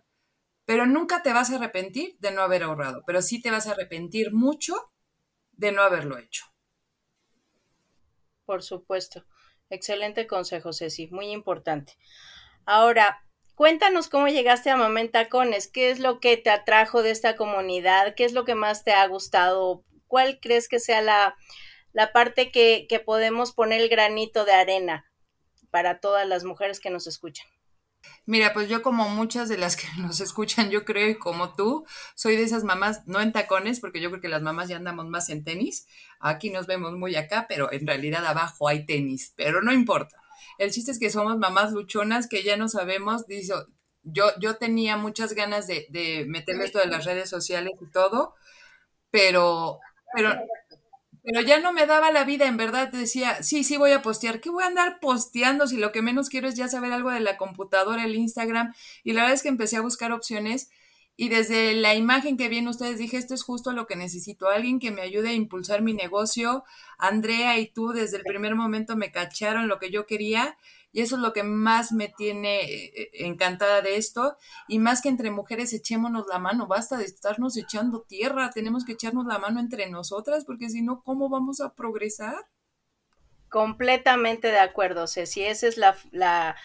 pero 0.66 0.86
nunca 0.86 1.22
te 1.22 1.34
vas 1.34 1.52
a 1.52 1.56
arrepentir 1.56 2.18
de 2.20 2.32
no 2.32 2.42
haber 2.42 2.64
ahorrado, 2.64 3.04
pero 3.06 3.22
sí 3.22 3.42
te 3.42 3.52
vas 3.52 3.68
a 3.68 3.72
arrepentir 3.72 4.34
mucho 4.34 4.76
de 5.52 5.72
no 5.72 5.82
haberlo 5.82 6.18
hecho. 6.18 6.46
Por 8.46 8.64
supuesto. 8.64 9.26
Excelente 9.70 10.28
consejo, 10.28 10.74
Ceci, 10.74 11.08
muy 11.08 11.28
importante. 11.32 11.94
Ahora, 12.66 13.24
cuéntanos 13.56 14.10
cómo 14.10 14.28
llegaste 14.28 14.70
a 14.70 14.78
Mamentacones, 14.78 15.68
qué 15.68 15.90
es 15.90 16.00
lo 16.00 16.20
que 16.20 16.38
te 16.38 16.50
atrajo 16.50 17.02
de 17.02 17.12
esta 17.12 17.36
comunidad, 17.36 18.14
qué 18.16 18.26
es 18.26 18.34
lo 18.34 18.46
que 18.46 18.56
más 18.56 18.84
te 18.84 18.92
ha 18.92 19.08
gustado, 19.08 19.84
cuál 20.08 20.40
crees 20.40 20.68
que 20.68 20.80
sea 20.80 21.02
la, 21.02 21.36
la 21.94 22.12
parte 22.12 22.52
que, 22.52 22.86
que 22.88 23.00
podemos 23.00 23.54
poner 23.54 23.82
el 23.82 23.90
granito 23.90 24.46
de 24.46 24.52
arena 24.52 25.10
para 25.74 26.00
todas 26.00 26.28
las 26.28 26.44
mujeres 26.44 26.80
que 26.80 26.92
nos 26.92 27.08
escuchan. 27.08 27.48
Mira, 28.28 28.54
pues 28.54 28.70
yo 28.70 28.84
como 28.84 29.10
muchas 29.10 29.50
de 29.50 29.58
las 29.58 29.76
que 29.76 29.88
nos 29.98 30.20
escuchan, 30.20 30.70
yo 30.70 30.86
creo, 30.86 31.10
y 31.10 31.18
como 31.18 31.56
tú, 31.56 31.84
soy 32.14 32.36
de 32.36 32.44
esas 32.44 32.64
mamás, 32.64 33.08
no 33.08 33.20
en 33.20 33.32
tacones, 33.32 33.80
porque 33.80 34.00
yo 34.00 34.12
creo 34.12 34.22
que 34.22 34.30
las 34.30 34.44
mamás 34.44 34.70
ya 34.70 34.76
andamos 34.76 35.08
más 35.08 35.30
en 35.30 35.44
tenis. 35.44 35.88
Aquí 36.20 36.52
nos 36.52 36.68
vemos 36.68 36.94
muy 36.94 37.16
acá, 37.16 37.48
pero 37.50 37.72
en 37.72 37.88
realidad 37.88 38.24
abajo 38.24 38.68
hay 38.68 38.86
tenis, 38.86 39.34
pero 39.36 39.64
no 39.64 39.74
importa. 39.74 40.22
El 40.60 40.70
chiste 40.70 40.92
es 40.92 41.00
que 41.00 41.10
somos 41.10 41.40
mamás 41.40 41.72
luchonas 41.72 42.28
que 42.28 42.44
ya 42.44 42.56
no 42.56 42.70
sabemos, 42.70 43.26
dice, 43.26 43.56
yo, 44.04 44.26
yo 44.40 44.58
tenía 44.58 44.96
muchas 44.96 45.34
ganas 45.34 45.66
de, 45.66 46.26
meterme 46.28 46.66
esto 46.66 46.78
de 46.78 46.86
las 46.86 47.06
redes 47.06 47.32
sociales 47.32 47.74
y 47.82 47.90
todo, 47.90 48.36
pero, 49.10 49.80
pero 50.14 50.36
pero 51.24 51.42
ya 51.42 51.60
no 51.60 51.72
me 51.74 51.86
daba 51.88 52.12
la 52.12 52.26
vida, 52.26 52.48
en 52.48 52.58
verdad 52.58 52.90
decía, 52.92 53.42
sí, 53.44 53.64
sí 53.64 53.78
voy 53.78 53.92
a 53.92 54.02
postear, 54.02 54.42
¿qué 54.42 54.50
voy 54.50 54.64
a 54.64 54.68
andar 54.68 55.00
posteando 55.00 55.68
si 55.68 55.78
lo 55.78 55.92
que 55.92 56.02
menos 56.02 56.30
quiero 56.30 56.48
es 56.50 56.56
ya 56.56 56.68
saber 56.68 56.92
algo 56.92 57.12
de 57.12 57.22
la 57.22 57.38
computadora, 57.38 58.04
el 58.06 58.16
Instagram? 58.16 58.74
Y 59.04 59.14
la 59.14 59.22
verdad 59.22 59.36
es 59.36 59.44
que 59.44 59.50
empecé 59.50 59.78
a 59.78 59.82
buscar 59.82 60.12
opciones 60.12 60.70
y 61.16 61.30
desde 61.30 61.74
la 61.74 61.94
imagen 61.94 62.38
que 62.38 62.50
vienen 62.50 62.70
ustedes 62.70 62.98
dije, 62.98 63.18
esto 63.18 63.36
es 63.36 63.44
justo 63.44 63.72
lo 63.72 63.86
que 63.86 63.96
necesito, 63.96 64.50
alguien 64.50 64.80
que 64.80 64.92
me 64.92 65.02
ayude 65.02 65.30
a 65.30 65.34
impulsar 65.34 65.82
mi 65.82 65.94
negocio. 65.94 66.64
Andrea 66.98 67.60
y 67.60 67.68
tú 67.68 67.90
desde 67.90 68.18
el 68.18 68.24
primer 68.24 68.56
momento 68.56 68.96
me 68.96 69.12
cacharon 69.12 69.68
lo 69.68 69.78
que 69.78 69.92
yo 69.92 70.08
quería 70.08 70.58
y 70.92 71.02
eso 71.02 71.16
es 71.16 71.22
lo 71.22 71.34
que 71.34 71.44
más 71.44 71.92
me 71.92 72.08
tiene 72.08 72.62
eh, 72.64 73.10
encantada 73.14 73.82
de 73.82 73.98
esto. 73.98 74.38
Y 74.68 74.80
más 74.80 75.02
que 75.02 75.10
entre 75.10 75.32
mujeres 75.32 75.74
echémonos 75.74 76.26
la 76.28 76.40
mano, 76.40 76.68
basta 76.68 76.98
de 76.98 77.06
estarnos 77.06 77.58
echando 77.58 78.02
tierra, 78.02 78.52
tenemos 78.52 78.86
que 78.86 78.94
echarnos 78.94 79.26
la 79.26 79.40
mano 79.40 79.60
entre 79.60 79.90
nosotras, 79.90 80.46
porque 80.46 80.70
si 80.70 80.82
no, 80.82 81.02
¿cómo 81.04 81.30
vamos 81.30 81.62
a 81.62 81.74
progresar? 81.74 82.36
Completamente 83.50 84.48
de 84.48 84.60
acuerdo, 84.60 85.08
Ceci. 85.08 85.44
Esa 85.44 85.68
es 85.68 85.78
la, 85.78 85.96
la, 86.12 86.56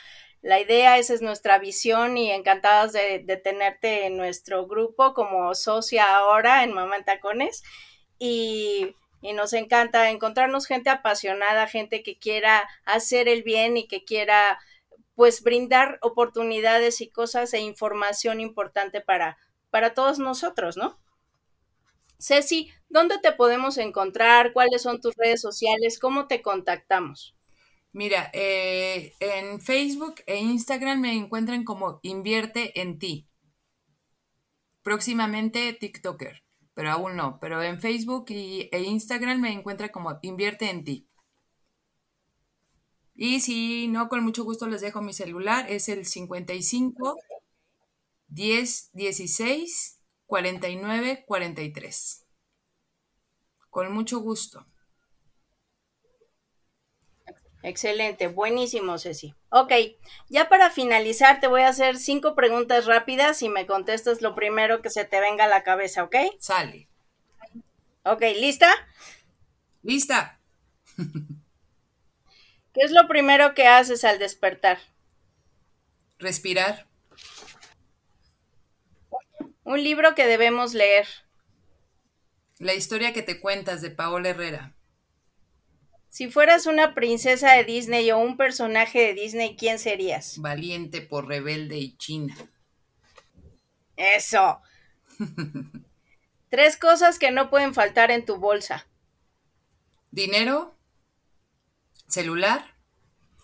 la 0.42 0.60
idea, 0.60 0.98
esa 0.98 1.14
es 1.14 1.22
nuestra 1.22 1.58
visión 1.58 2.16
y 2.16 2.30
encantadas 2.30 2.92
de, 2.92 3.40
tenerte 3.42 4.06
en 4.06 4.16
nuestro 4.16 4.66
grupo 4.66 5.14
como 5.14 5.54
socia 5.54 6.16
ahora 6.16 6.64
en 6.64 6.72
Mamá 6.72 7.02
Tacones. 7.04 7.62
Y 8.18 8.94
y 9.20 9.32
nos 9.32 9.52
encanta 9.52 10.10
encontrarnos 10.10 10.66
gente 10.66 10.90
apasionada, 10.90 11.66
gente 11.66 12.02
que 12.02 12.18
quiera 12.18 12.68
hacer 12.84 13.28
el 13.28 13.42
bien 13.42 13.76
y 13.76 13.88
que 13.88 14.04
quiera 14.04 14.58
pues 15.14 15.42
brindar 15.42 15.98
oportunidades 16.02 17.00
y 17.00 17.10
cosas 17.10 17.52
e 17.52 17.58
información 17.58 18.40
importante 18.40 19.00
para, 19.00 19.36
para 19.70 19.94
todos 19.94 20.20
nosotros, 20.20 20.76
¿no? 20.76 21.00
Ceci, 22.20 22.70
¿dónde 22.88 23.18
te 23.18 23.32
podemos 23.32 23.78
encontrar? 23.78 24.52
¿Cuáles 24.52 24.82
son 24.82 25.00
tus 25.00 25.14
redes 25.16 25.40
sociales? 25.40 25.98
¿Cómo 25.98 26.28
te 26.28 26.40
contactamos? 26.42 27.34
Mira, 27.92 28.30
eh, 28.32 29.14
en 29.20 29.60
Facebook 29.60 30.16
e 30.26 30.38
Instagram 30.38 31.00
me 31.00 31.14
encuentran 31.14 31.64
como 31.64 32.00
Invierte 32.02 32.80
en 32.80 32.98
ti. 32.98 33.28
Próximamente 34.82 35.72
TikToker 35.72 36.42
pero 36.78 36.92
aún 36.92 37.16
no. 37.16 37.40
Pero 37.40 37.60
en 37.60 37.80
Facebook 37.80 38.26
y, 38.28 38.68
e 38.70 38.82
Instagram 38.82 39.40
me 39.40 39.52
encuentra 39.52 39.88
como 39.88 40.16
Invierte 40.22 40.70
en 40.70 40.84
ti. 40.84 41.08
Y 43.16 43.40
si 43.40 43.88
no, 43.88 44.08
con 44.08 44.22
mucho 44.22 44.44
gusto 44.44 44.68
les 44.68 44.80
dejo 44.80 45.02
mi 45.02 45.12
celular. 45.12 45.68
Es 45.68 45.88
el 45.88 46.06
55 46.06 47.16
10 48.28 48.90
16 48.92 49.98
49 50.26 51.24
43. 51.26 52.26
Con 53.70 53.92
mucho 53.92 54.20
gusto. 54.20 54.64
Excelente, 57.62 58.28
buenísimo, 58.28 58.98
Ceci. 58.98 59.34
Ok, 59.50 59.72
ya 60.28 60.48
para 60.48 60.70
finalizar 60.70 61.40
te 61.40 61.48
voy 61.48 61.62
a 61.62 61.68
hacer 61.68 61.96
cinco 61.96 62.34
preguntas 62.34 62.86
rápidas 62.86 63.42
y 63.42 63.48
me 63.48 63.66
contestas 63.66 64.22
lo 64.22 64.34
primero 64.34 64.80
que 64.80 64.90
se 64.90 65.04
te 65.04 65.20
venga 65.20 65.44
a 65.44 65.48
la 65.48 65.64
cabeza, 65.64 66.04
¿ok? 66.04 66.16
Sale. 66.38 66.88
Ok, 68.04 68.22
¿lista? 68.36 68.70
Lista. 69.82 70.38
¿Qué 72.74 72.80
es 72.84 72.92
lo 72.92 73.08
primero 73.08 73.54
que 73.54 73.66
haces 73.66 74.04
al 74.04 74.18
despertar? 74.18 74.78
Respirar. 76.18 76.86
Un 79.64 79.82
libro 79.82 80.14
que 80.14 80.26
debemos 80.26 80.74
leer. 80.74 81.06
La 82.58 82.74
historia 82.74 83.12
que 83.12 83.22
te 83.22 83.40
cuentas 83.40 83.82
de 83.82 83.90
Paola 83.90 84.30
Herrera. 84.30 84.77
Si 86.18 86.28
fueras 86.28 86.66
una 86.66 86.96
princesa 86.96 87.52
de 87.52 87.62
Disney 87.62 88.10
o 88.10 88.18
un 88.18 88.36
personaje 88.36 88.98
de 88.98 89.14
Disney, 89.14 89.54
¿quién 89.54 89.78
serías? 89.78 90.36
Valiente 90.38 91.00
por 91.00 91.28
rebelde 91.28 91.78
y 91.78 91.96
china. 91.96 92.36
Eso. 93.96 94.60
Tres 96.50 96.76
cosas 96.76 97.20
que 97.20 97.30
no 97.30 97.50
pueden 97.50 97.72
faltar 97.72 98.10
en 98.10 98.24
tu 98.24 98.36
bolsa. 98.36 98.88
Dinero, 100.10 100.76
celular 102.08 102.74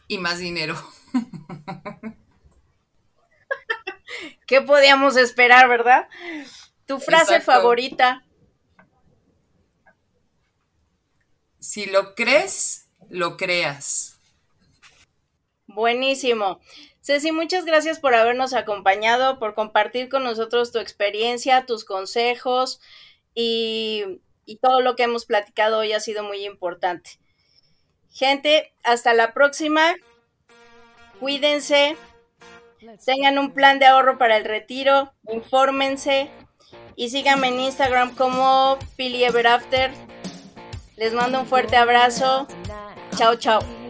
y 0.08 0.18
más 0.18 0.40
dinero. 0.40 0.74
¿Qué 4.48 4.62
podíamos 4.62 5.16
esperar, 5.16 5.68
verdad? 5.68 6.08
Tu 6.86 6.98
frase 6.98 7.36
Exacto. 7.36 7.52
favorita. 7.52 8.24
Si 11.64 11.86
lo 11.86 12.14
crees, 12.14 12.90
lo 13.08 13.38
creas. 13.38 14.18
Buenísimo. 15.66 16.60
Ceci, 17.00 17.32
muchas 17.32 17.64
gracias 17.64 17.98
por 17.98 18.14
habernos 18.14 18.52
acompañado, 18.52 19.38
por 19.38 19.54
compartir 19.54 20.10
con 20.10 20.24
nosotros 20.24 20.72
tu 20.72 20.78
experiencia, 20.78 21.64
tus 21.64 21.86
consejos 21.86 22.80
y, 23.34 24.20
todo 24.60 24.82
lo 24.82 24.94
que 24.94 25.04
hemos 25.04 25.24
platicado 25.24 25.78
hoy 25.78 25.94
ha 25.94 26.00
sido 26.00 26.22
muy 26.22 26.44
importante. 26.44 27.18
Gente, 28.12 28.74
hasta 28.82 29.14
la 29.14 29.32
próxima. 29.32 29.94
Cuídense. 31.18 31.96
Tengan 33.06 33.38
un 33.38 33.54
plan 33.54 33.78
de 33.78 33.86
ahorro 33.86 34.18
para 34.18 34.36
el 34.36 34.44
retiro. 34.44 35.14
Infórmense. 35.32 36.28
Y 36.94 37.08
síganme 37.08 37.48
en 37.48 37.60
Instagram 37.60 38.14
como 38.14 38.78
Pili 38.96 39.24
Ever 39.24 39.46
After. 39.46 39.90
Les 40.96 41.12
mando 41.12 41.40
un 41.40 41.46
fuerte 41.46 41.76
abrazo. 41.76 42.46
Chao, 43.16 43.34
chao. 43.36 43.83